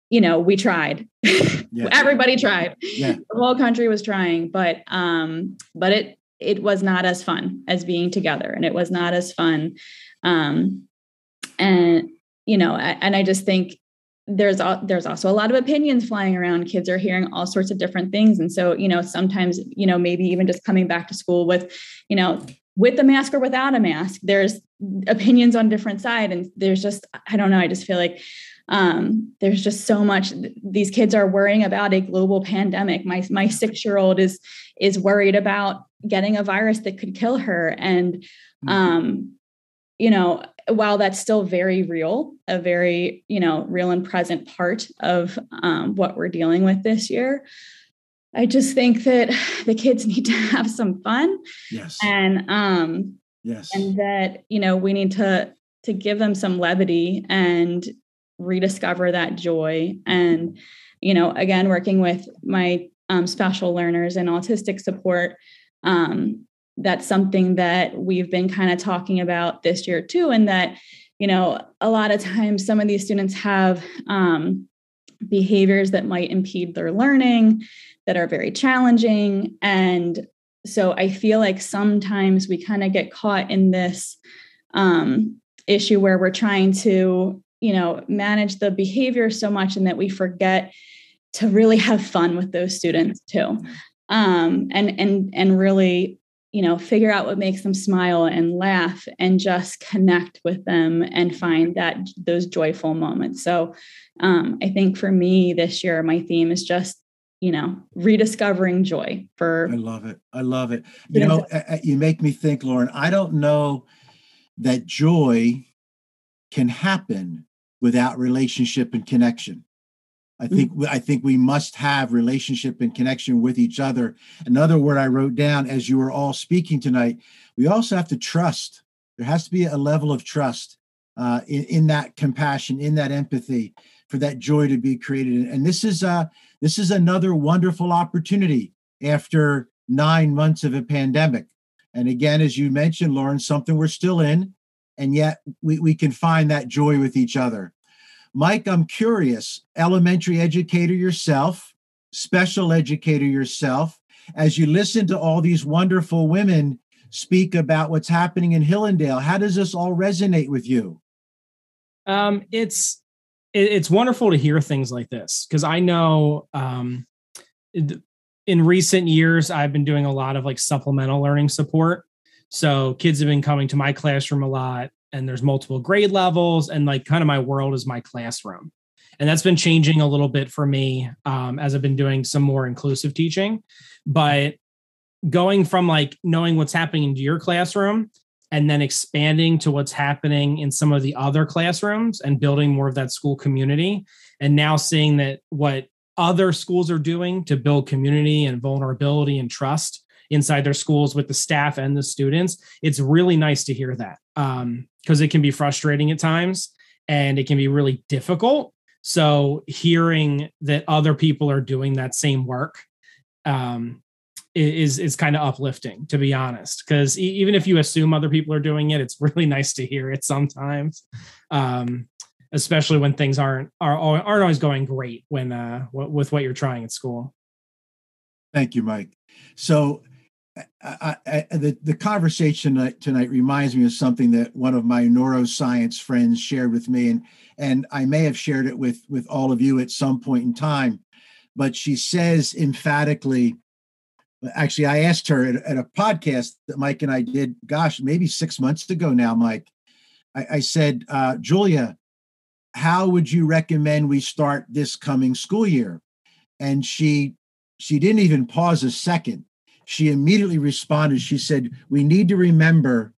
you 0.09 0.21
know 0.21 0.39
we 0.39 0.55
tried 0.55 1.07
yeah. 1.23 1.87
everybody 1.91 2.35
tried 2.35 2.75
yeah. 2.81 3.13
the 3.13 3.37
whole 3.37 3.55
country 3.55 3.87
was 3.87 4.01
trying 4.01 4.49
but 4.49 4.83
um 4.87 5.57
but 5.75 5.91
it 5.91 6.17
it 6.39 6.63
was 6.63 6.81
not 6.81 7.05
as 7.05 7.23
fun 7.23 7.63
as 7.67 7.83
being 7.83 8.09
together 8.09 8.49
and 8.49 8.65
it 8.65 8.73
was 8.73 8.89
not 8.89 9.13
as 9.13 9.33
fun 9.33 9.75
um 10.23 10.83
and 11.57 12.09
you 12.45 12.57
know 12.57 12.75
and 12.75 13.15
i 13.15 13.23
just 13.23 13.45
think 13.45 13.75
there's 14.29 14.61
there's 14.83 15.05
also 15.05 15.29
a 15.29 15.33
lot 15.33 15.49
of 15.49 15.57
opinions 15.57 16.07
flying 16.07 16.37
around 16.37 16.65
kids 16.65 16.87
are 16.87 16.99
hearing 16.99 17.27
all 17.33 17.47
sorts 17.47 17.71
of 17.71 17.79
different 17.79 18.11
things 18.11 18.39
and 18.39 18.51
so 18.51 18.73
you 18.73 18.87
know 18.87 19.01
sometimes 19.01 19.59
you 19.75 19.87
know 19.87 19.97
maybe 19.97 20.23
even 20.23 20.45
just 20.45 20.63
coming 20.63 20.87
back 20.87 21.07
to 21.07 21.13
school 21.15 21.47
with 21.47 21.75
you 22.09 22.15
know 22.15 22.45
with 22.75 22.97
a 22.99 23.03
mask 23.03 23.33
or 23.33 23.39
without 23.39 23.73
a 23.73 23.79
mask 23.79 24.21
there's 24.23 24.61
opinions 25.07 25.55
on 25.55 25.67
different 25.67 25.99
side 25.99 26.31
and 26.31 26.49
there's 26.55 26.81
just 26.81 27.07
i 27.27 27.35
don't 27.35 27.49
know 27.49 27.59
i 27.59 27.67
just 27.67 27.85
feel 27.85 27.97
like 27.97 28.21
um, 28.69 29.33
there's 29.41 29.63
just 29.63 29.85
so 29.85 30.05
much 30.05 30.33
these 30.63 30.89
kids 30.89 31.13
are 31.13 31.27
worrying 31.27 31.63
about 31.63 31.93
a 31.93 32.01
global 32.01 32.43
pandemic 32.43 33.05
my 33.05 33.25
my 33.29 33.47
6 33.47 33.83
year 33.83 33.97
old 33.97 34.19
is 34.19 34.39
is 34.79 34.97
worried 34.97 35.35
about 35.35 35.83
getting 36.07 36.37
a 36.37 36.43
virus 36.43 36.79
that 36.79 36.97
could 36.97 37.15
kill 37.15 37.37
her 37.37 37.75
and 37.77 38.15
mm-hmm. 38.15 38.69
um 38.69 39.33
you 39.97 40.09
know 40.09 40.43
while 40.69 40.97
that's 40.97 41.19
still 41.19 41.43
very 41.43 41.83
real, 41.83 42.33
a 42.47 42.59
very, 42.59 43.23
you 43.27 43.39
know, 43.39 43.65
real 43.65 43.91
and 43.91 44.07
present 44.07 44.47
part 44.47 44.87
of 44.99 45.37
um, 45.63 45.95
what 45.95 46.15
we're 46.15 46.29
dealing 46.29 46.63
with 46.63 46.83
this 46.83 47.09
year, 47.09 47.45
I 48.35 48.45
just 48.45 48.75
think 48.75 49.03
that 49.03 49.29
the 49.65 49.75
kids 49.75 50.05
need 50.05 50.25
to 50.25 50.31
have 50.31 50.69
some 50.69 51.01
fun. 51.01 51.37
Yes. 51.71 51.97
And 52.03 52.49
um 52.49 53.15
yes. 53.43 53.69
And 53.73 53.97
that, 53.99 54.43
you 54.49 54.59
know, 54.59 54.75
we 54.75 54.93
need 54.93 55.13
to 55.13 55.53
to 55.83 55.93
give 55.93 56.19
them 56.19 56.35
some 56.35 56.59
levity 56.59 57.25
and 57.29 57.85
rediscover 58.39 59.11
that 59.11 59.35
joy. 59.35 59.95
And, 60.05 60.57
you 61.01 61.13
know, 61.13 61.31
again, 61.31 61.69
working 61.69 61.99
with 61.99 62.27
my 62.43 62.87
um, 63.09 63.27
special 63.27 63.73
learners 63.73 64.15
and 64.15 64.29
autistic 64.29 64.79
support, 64.79 65.35
um, 65.83 66.45
that's 66.81 67.05
something 67.05 67.55
that 67.55 67.97
we've 67.97 68.31
been 68.31 68.49
kind 68.49 68.71
of 68.71 68.79
talking 68.79 69.19
about 69.19 69.63
this 69.63 69.87
year 69.87 70.01
too 70.01 70.29
and 70.29 70.47
that 70.47 70.77
you 71.19 71.27
know 71.27 71.59
a 71.81 71.89
lot 71.89 72.11
of 72.11 72.21
times 72.21 72.65
some 72.65 72.79
of 72.79 72.87
these 72.87 73.03
students 73.03 73.33
have 73.33 73.83
um, 74.07 74.67
behaviors 75.27 75.91
that 75.91 76.05
might 76.05 76.31
impede 76.31 76.73
their 76.73 76.91
learning 76.91 77.61
that 78.07 78.17
are 78.17 78.27
very 78.27 78.51
challenging 78.51 79.55
and 79.61 80.25
so 80.65 80.93
i 80.93 81.09
feel 81.09 81.39
like 81.39 81.61
sometimes 81.61 82.47
we 82.47 82.63
kind 82.63 82.83
of 82.83 82.93
get 82.93 83.11
caught 83.11 83.51
in 83.51 83.71
this 83.71 84.17
um, 84.73 85.39
issue 85.67 85.99
where 85.99 86.17
we're 86.17 86.31
trying 86.31 86.71
to 86.71 87.43
you 87.61 87.73
know 87.73 88.03
manage 88.07 88.59
the 88.59 88.71
behavior 88.71 89.29
so 89.29 89.49
much 89.49 89.75
and 89.75 89.87
that 89.87 89.97
we 89.97 90.09
forget 90.09 90.73
to 91.33 91.47
really 91.47 91.77
have 91.77 92.05
fun 92.05 92.35
with 92.35 92.51
those 92.51 92.75
students 92.75 93.19
too. 93.21 93.57
Um, 94.09 94.69
and 94.71 94.99
and 94.99 95.29
and 95.33 95.59
really 95.59 96.19
you 96.51 96.63
know 96.63 96.79
figure 96.79 97.11
out 97.11 97.27
what 97.27 97.37
makes 97.37 97.61
them 97.61 97.75
smile 97.75 98.25
and 98.25 98.57
laugh 98.57 99.07
and 99.19 99.39
just 99.39 99.79
connect 99.81 100.41
with 100.43 100.65
them 100.65 101.03
and 101.03 101.35
find 101.35 101.75
that 101.75 101.97
those 102.17 102.47
joyful 102.47 102.95
moments. 102.95 103.43
So 103.43 103.75
um, 104.19 104.57
i 104.61 104.69
think 104.69 104.97
for 104.97 105.11
me 105.11 105.53
this 105.53 105.83
year 105.83 106.03
my 106.03 106.19
theme 106.21 106.51
is 106.51 106.63
just 106.63 107.01
you 107.39 107.51
know 107.51 107.77
rediscovering 107.95 108.83
joy 108.83 109.25
for 109.37 109.69
i 109.71 109.75
love 109.75 110.05
it. 110.05 110.19
I 110.33 110.41
love 110.41 110.71
it. 110.71 110.83
You 111.09 111.27
know 111.27 111.45
you 111.83 111.97
make 111.97 112.21
me 112.21 112.31
think 112.31 112.63
lauren 112.63 112.89
i 112.93 113.09
don't 113.09 113.33
know 113.33 113.85
that 114.57 114.85
joy 114.85 115.65
can 116.51 116.67
happen 116.67 117.45
without 117.81 118.17
relationship 118.17 118.93
and 118.93 119.05
connection 119.05 119.63
I 120.39 120.47
mm. 120.47 120.55
think 120.55 120.87
I 120.89 120.99
think 120.99 121.23
we 121.23 121.37
must 121.37 121.75
have 121.75 122.13
relationship 122.13 122.81
and 122.81 122.95
connection 122.95 123.41
with 123.41 123.59
each 123.59 123.79
other. 123.79 124.15
Another 124.45 124.77
word 124.77 124.97
I 124.97 125.07
wrote 125.07 125.35
down 125.35 125.69
as 125.69 125.89
you 125.89 125.97
were 125.97 126.11
all 126.11 126.33
speaking 126.33 126.79
tonight, 126.79 127.19
we 127.57 127.67
also 127.67 127.95
have 127.95 128.07
to 128.09 128.17
trust. 128.17 128.83
There 129.17 129.27
has 129.27 129.45
to 129.45 129.51
be 129.51 129.65
a 129.65 129.77
level 129.77 130.11
of 130.11 130.23
trust 130.23 130.77
uh, 131.17 131.41
in, 131.47 131.65
in 131.65 131.87
that 131.87 132.15
compassion, 132.15 132.79
in 132.79 132.95
that 132.95 133.11
empathy, 133.11 133.73
for 134.07 134.17
that 134.17 134.39
joy 134.39 134.69
to 134.69 134.77
be 134.77 134.95
created. 134.95 135.47
And 135.47 135.65
this 135.65 135.83
is 135.83 136.03
uh, 136.03 136.25
this 136.61 136.77
is 136.77 136.91
another 136.91 137.35
wonderful 137.35 137.91
opportunity 137.91 138.73
after 139.03 139.69
nine 139.87 140.33
months 140.33 140.63
of 140.63 140.73
a 140.73 140.81
pandemic. 140.81 141.47
And 141.93 142.07
again, 142.07 142.39
as 142.39 142.57
you 142.57 142.69
mentioned, 142.69 143.13
Lauren, 143.13 143.39
something 143.39 143.75
we're 143.75 143.87
still 143.87 144.19
in, 144.19 144.53
and 144.99 145.15
yet 145.15 145.39
we, 145.61 145.79
we 145.79 145.95
can 145.95 146.11
find 146.11 146.51
that 146.51 146.67
joy 146.67 146.99
with 146.99 147.15
each 147.15 147.35
other. 147.35 147.73
Mike, 148.33 148.67
I'm 148.67 148.85
curious, 148.85 149.61
elementary 149.75 150.39
educator 150.39 150.93
yourself, 150.93 151.73
special 152.11 152.71
educator 152.71 153.25
yourself, 153.25 153.99
as 154.35 154.57
you 154.57 154.67
listen 154.67 155.07
to 155.07 155.17
all 155.17 155.41
these 155.41 155.65
wonderful 155.65 156.27
women 156.27 156.79
speak 157.09 157.55
about 157.55 157.89
what's 157.89 158.07
happening 158.07 158.51
in 158.51 158.61
Hillendale, 158.61 159.19
how 159.19 159.39
does 159.39 159.55
this 159.55 159.73
all 159.73 159.95
resonate 159.95 160.49
with 160.49 160.67
you? 160.69 161.01
Um, 162.05 162.43
it's 162.51 163.01
it's 163.51 163.89
wonderful 163.89 164.29
to 164.29 164.37
hear 164.37 164.61
things 164.61 164.91
like 164.91 165.09
this 165.09 165.47
because 165.49 165.63
I 165.63 165.79
know 165.79 166.47
um, 166.53 167.07
in 167.73 168.65
recent 168.65 169.07
years 169.07 169.49
I've 169.49 169.73
been 169.73 169.85
doing 169.85 170.05
a 170.05 170.13
lot 170.13 170.35
of 170.35 170.45
like 170.45 170.59
supplemental 170.59 171.21
learning 171.21 171.49
support. 171.49 172.05
So 172.49 172.95
kids 172.95 173.19
have 173.19 173.27
been 173.27 173.41
coming 173.41 173.67
to 173.69 173.75
my 173.75 173.93
classroom 173.93 174.43
a 174.43 174.47
lot 174.47 174.89
and 175.11 175.27
there's 175.27 175.43
multiple 175.43 175.79
grade 175.79 176.11
levels 176.11 176.69
and 176.69 176.85
like 176.85 177.05
kind 177.05 177.21
of 177.21 177.27
my 177.27 177.39
world 177.39 177.73
is 177.73 177.87
my 177.87 178.01
classroom. 178.01 178.71
And 179.19 179.27
that's 179.27 179.43
been 179.43 179.55
changing 179.55 180.01
a 180.01 180.07
little 180.07 180.29
bit 180.29 180.49
for 180.51 180.65
me 180.65 181.09
um, 181.25 181.59
as 181.59 181.75
i've 181.75 181.81
been 181.81 181.95
doing 181.95 182.23
some 182.23 182.43
more 182.43 182.67
inclusive 182.67 183.13
teaching. 183.13 183.63
But 184.05 184.55
going 185.29 185.65
from 185.65 185.87
like 185.87 186.17
knowing 186.23 186.55
what's 186.55 186.73
happening 186.73 187.03
into 187.03 187.21
your 187.21 187.39
classroom 187.39 188.09
and 188.51 188.69
then 188.69 188.81
expanding 188.81 189.59
to 189.59 189.71
what's 189.71 189.91
happening 189.91 190.59
in 190.59 190.71
some 190.71 190.91
of 190.91 191.03
the 191.03 191.15
other 191.15 191.45
classrooms 191.45 192.21
and 192.21 192.39
building 192.39 192.71
more 192.71 192.87
of 192.87 192.95
that 192.95 193.11
school 193.11 193.35
community 193.35 194.05
and 194.39 194.55
now 194.55 194.75
seeing 194.75 195.17
that 195.17 195.41
what 195.49 195.87
other 196.17 196.51
schools 196.51 196.89
are 196.89 196.99
doing 196.99 197.43
to 197.45 197.57
build 197.57 197.87
community 197.87 198.45
and 198.45 198.61
vulnerability 198.61 199.37
and 199.39 199.51
trust 199.51 200.05
inside 200.29 200.63
their 200.63 200.73
schools 200.73 201.15
with 201.15 201.27
the 201.27 201.33
staff 201.33 201.77
and 201.77 201.97
the 201.97 202.03
students 202.03 202.57
it's 202.81 202.99
really 202.99 203.37
nice 203.37 203.63
to 203.63 203.73
hear 203.73 203.95
that 203.95 204.19
because 204.35 204.61
um, 204.61 204.87
it 205.23 205.31
can 205.31 205.41
be 205.41 205.51
frustrating 205.51 206.11
at 206.11 206.19
times 206.19 206.69
and 207.09 207.39
it 207.39 207.47
can 207.47 207.57
be 207.57 207.67
really 207.67 208.03
difficult. 208.07 208.71
So 209.01 209.63
hearing 209.65 210.49
that 210.61 210.83
other 210.87 211.15
people 211.15 211.49
are 211.49 211.59
doing 211.59 211.93
that 211.93 212.13
same 212.13 212.45
work 212.45 212.83
um, 213.45 214.03
is 214.53 214.99
is 214.99 215.15
kind 215.15 215.35
of 215.35 215.41
uplifting 215.41 216.05
to 216.07 216.17
be 216.17 216.33
honest 216.33 216.83
because 216.85 217.17
even 217.17 217.53
if 217.55 217.67
you 217.67 217.77
assume 217.77 218.13
other 218.13 218.29
people 218.29 218.53
are 218.53 218.59
doing 218.59 218.89
it 218.91 218.99
it's 218.99 219.15
really 219.21 219.45
nice 219.45 219.73
to 219.73 219.85
hear 219.85 220.11
it 220.11 220.23
sometimes 220.23 221.03
um, 221.51 222.09
especially 222.51 222.97
when 222.97 223.13
things 223.13 223.37
aren't 223.37 223.69
are 223.79 223.97
aren't 223.97 224.41
always 224.41 224.59
going 224.59 224.85
great 224.85 225.23
when 225.29 225.51
uh 225.51 225.85
with 225.93 226.31
what 226.31 226.43
you're 226.43 226.53
trying 226.53 226.83
at 226.83 226.91
school. 226.91 227.33
Thank 228.53 228.75
you 228.75 228.83
mike. 228.83 229.15
So 229.55 230.01
I, 230.83 231.15
I, 231.25 231.45
the, 231.51 231.77
the 231.83 231.95
conversation 231.95 232.93
tonight 232.99 233.29
reminds 233.29 233.75
me 233.75 233.85
of 233.85 233.93
something 233.93 234.31
that 234.31 234.55
one 234.55 234.73
of 234.73 234.83
my 234.83 235.03
neuroscience 235.03 236.01
friends 236.01 236.39
shared 236.39 236.71
with 236.71 236.89
me 236.89 237.09
and 237.09 237.23
and 237.57 237.85
I 237.91 238.05
may 238.05 238.23
have 238.23 238.37
shared 238.37 238.65
it 238.65 238.77
with 238.77 239.01
with 239.09 239.27
all 239.27 239.51
of 239.51 239.61
you 239.61 239.79
at 239.79 239.91
some 239.91 240.19
point 240.19 240.43
in 240.43 240.53
time 240.53 240.99
but 241.55 241.75
she 241.75 241.95
says 241.95 242.53
emphatically 242.55 243.55
actually 244.53 244.85
i 244.85 244.99
asked 244.99 245.27
her 245.27 245.45
at, 245.45 245.55
at, 245.57 245.77
a 245.77 245.83
podcast 245.97 246.53
that 246.67 246.77
mike 246.77 247.01
and 247.01 247.11
i 247.11 247.21
did 247.21 247.55
gosh 247.65 247.99
maybe 247.99 248.27
six 248.27 248.59
months 248.59 248.89
ago 248.89 249.11
now 249.11 249.35
mike. 249.35 249.67
I, 250.35 250.45
I 250.51 250.59
said 250.61 251.03
uh, 251.09 251.37
julia 251.37 251.97
how 252.73 253.07
would 253.07 253.31
you 253.31 253.45
recommend 253.45 254.09
we 254.09 254.19
start 254.19 254.65
this 254.69 254.95
coming 254.95 255.35
school 255.35 255.67
year? 255.67 256.01
And 256.59 256.85
she 256.85 257.35
she 257.77 257.99
didn't 257.99 258.19
even 258.19 258.45
pause 258.45 258.83
a 258.83 258.91
second 258.91 259.45
she 259.89 260.11
immediately 260.11 260.59
responded. 260.59 261.19
She 261.19 261.39
said 261.39 261.71
we 261.89 262.03
need 262.03 262.27
to 262.27 262.37
remember 262.37 263.11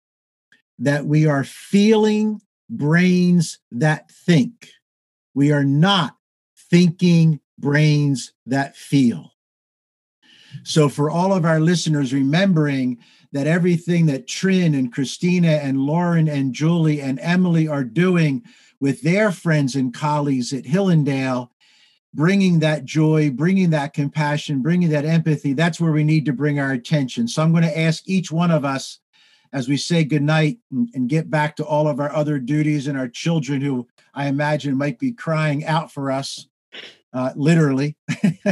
that 0.80 1.06
we 1.06 1.26
are 1.26 1.44
feeling 1.44 2.40
brains 2.70 3.60
that 3.74 4.10
think. 4.10 4.70
We 5.34 5.52
are 5.52 5.66
not 5.66 6.16
thinking 6.70 7.42
brains 7.60 8.32
that 8.46 8.78
feel. 8.78 9.34
So, 10.64 10.88
for 10.88 11.12
all 11.12 11.34
of 11.34 11.44
our 11.44 11.60
listeners, 11.60 12.14
remembering 12.14 13.00
that 13.34 13.48
everything 13.48 14.06
that 14.06 14.30
Trin 14.30 14.74
and 14.74 14.94
Christina 14.94 15.52
and 15.52 15.78
Lauren 15.78 16.30
and 16.30 16.54
Julie 16.54 17.02
and 17.02 17.20
Emily 17.20 17.68
are 17.68 17.84
doing 17.84 18.44
with 18.80 19.02
their 19.02 19.34
friends 19.34 19.76
and 19.76 19.94
colleagues 19.94 20.54
at 20.54 20.64
Hillendale, 20.64 21.51
bringing 22.14 22.60
that 22.60 22.86
joy, 22.86 23.30
bringing 23.30 23.70
that 23.72 23.94
compassion, 23.94 24.62
bringing 24.62 24.90
that 24.90 25.06
empathy, 25.06 25.54
that's 25.54 25.80
where 25.80 25.92
we 25.92 26.04
need 26.04 26.26
to 26.26 26.34
bring 26.34 26.60
our 26.60 26.72
attention. 26.72 27.28
So, 27.28 27.42
I'm 27.42 27.52
going 27.52 27.64
to 27.64 27.80
ask 27.80 28.04
each 28.08 28.32
one 28.32 28.52
of 28.52 28.66
us 28.66 29.00
as 29.54 29.68
we 29.68 29.78
say 29.78 30.04
goodnight 30.04 30.60
and, 30.72 30.90
and 30.94 31.10
get 31.10 31.30
back 31.30 31.56
to 31.58 31.66
all 31.66 31.88
of 31.88 32.00
our 32.00 32.14
other 32.14 32.40
duties 32.40 32.88
and 32.88 32.98
our 32.98 33.08
children 33.08 33.62
who 33.62 33.88
I 34.14 34.28
imagine 34.28 34.78
might 34.78 35.00
be 35.00 35.12
crying 35.12 35.66
out 35.66 35.92
for 35.92 36.12
us 36.12 36.48
uh, 37.14 37.32
literally. 37.36 37.98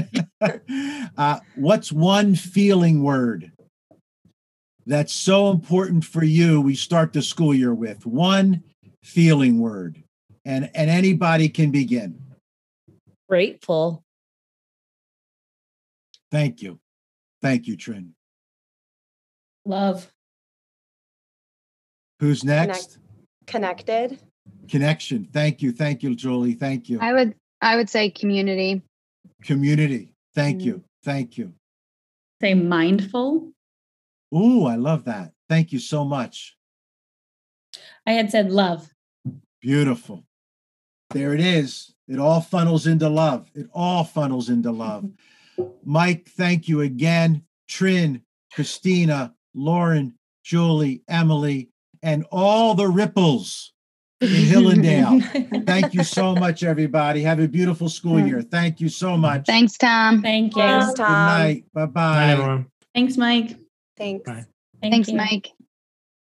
uh, 1.17 1.39
what's 1.56 1.91
one 1.91 2.36
feeling 2.36 3.04
word 3.04 3.52
that's 4.86 5.13
so 5.13 5.50
important 5.50 6.04
for 6.04 6.24
you? 6.24 6.62
We 6.62 6.76
start 6.76 7.13
the 7.13 7.22
school 7.22 7.54
year 7.54 7.74
with 7.74 8.06
one 8.06 8.63
feeling 9.02 9.60
word, 9.60 10.04
and 10.45 10.69
and 10.74 10.89
anybody 10.89 11.50
can 11.50 11.72
begin. 11.72 12.22
Grateful. 13.29 14.03
Thank 16.31 16.61
you, 16.61 16.79
thank 17.41 17.67
you, 17.67 17.77
Trin. 17.77 18.13
Love. 19.65 20.11
Who's 22.19 22.43
next? 22.43 22.97
Connect- 23.45 23.85
connected. 23.85 24.19
Connection. 24.67 25.25
Thank 25.31 25.61
you, 25.61 25.71
thank 25.71 26.01
you, 26.03 26.15
Julie. 26.15 26.53
Thank 26.53 26.89
you. 26.89 26.99
I 26.99 27.13
would 27.13 27.35
I 27.61 27.75
would 27.75 27.89
say 27.89 28.09
community. 28.09 28.81
Community. 29.43 30.13
Thank 30.33 30.61
you. 30.63 30.75
Mm. 30.75 30.83
Thank 31.03 31.37
you. 31.37 31.53
Say 32.41 32.53
mindful. 32.55 33.51
Ooh, 34.35 34.65
I 34.65 34.75
love 34.75 35.05
that. 35.05 35.33
Thank 35.49 35.71
you 35.71 35.79
so 35.79 36.03
much. 36.03 36.55
I 38.05 38.13
had 38.13 38.31
said 38.31 38.51
love. 38.51 38.89
Beautiful. 39.61 40.23
There 41.12 41.34
it 41.34 41.41
is. 41.41 41.93
It 42.08 42.19
all 42.19 42.41
funnels 42.41 42.88
into 42.88 43.10
love. 43.10 43.50
It 43.56 43.67
all 43.74 44.04
funnels 44.04 44.50
into 44.50 44.72
love. 44.72 45.10
Mike, 45.84 46.30
thank 46.30 46.67
you 46.67 46.82
again. 46.82 47.43
Trin, 47.67 48.22
Christina, 48.54 49.34
Lauren, 49.54 50.15
Julie, 50.43 51.04
Emily, 51.08 51.69
and 52.02 52.26
all 52.32 52.74
the 52.74 52.88
ripples 52.88 53.74
in 54.22 54.28
Hillendale. 54.28 55.65
Thank 55.65 55.93
you 55.93 56.04
so 56.04 56.34
much, 56.34 56.63
everybody. 56.63 57.22
Have 57.22 57.39
a 57.39 57.48
beautiful 57.48 57.89
school 57.89 58.19
year. 58.19 58.41
Thank 58.41 58.80
you 58.80 58.89
so 58.89 59.17
much. 59.17 59.45
Thanks, 59.45 59.78
Tom. 59.78 60.22
Thank 60.22 60.56
you. 60.56 60.62
Thanks, 60.62 60.93
Tom. 60.93 61.08
Good 61.08 61.43
night. 61.43 61.63
Bye 61.74 61.86
bye. 61.86 62.26
everyone. 62.32 62.65
Thanks, 62.95 63.17
Mike. 63.17 63.58
Thanks. 63.98 64.26
Thank 64.26 64.48
Thanks, 64.82 65.10
you. 65.10 65.17
Mike. 65.17 65.52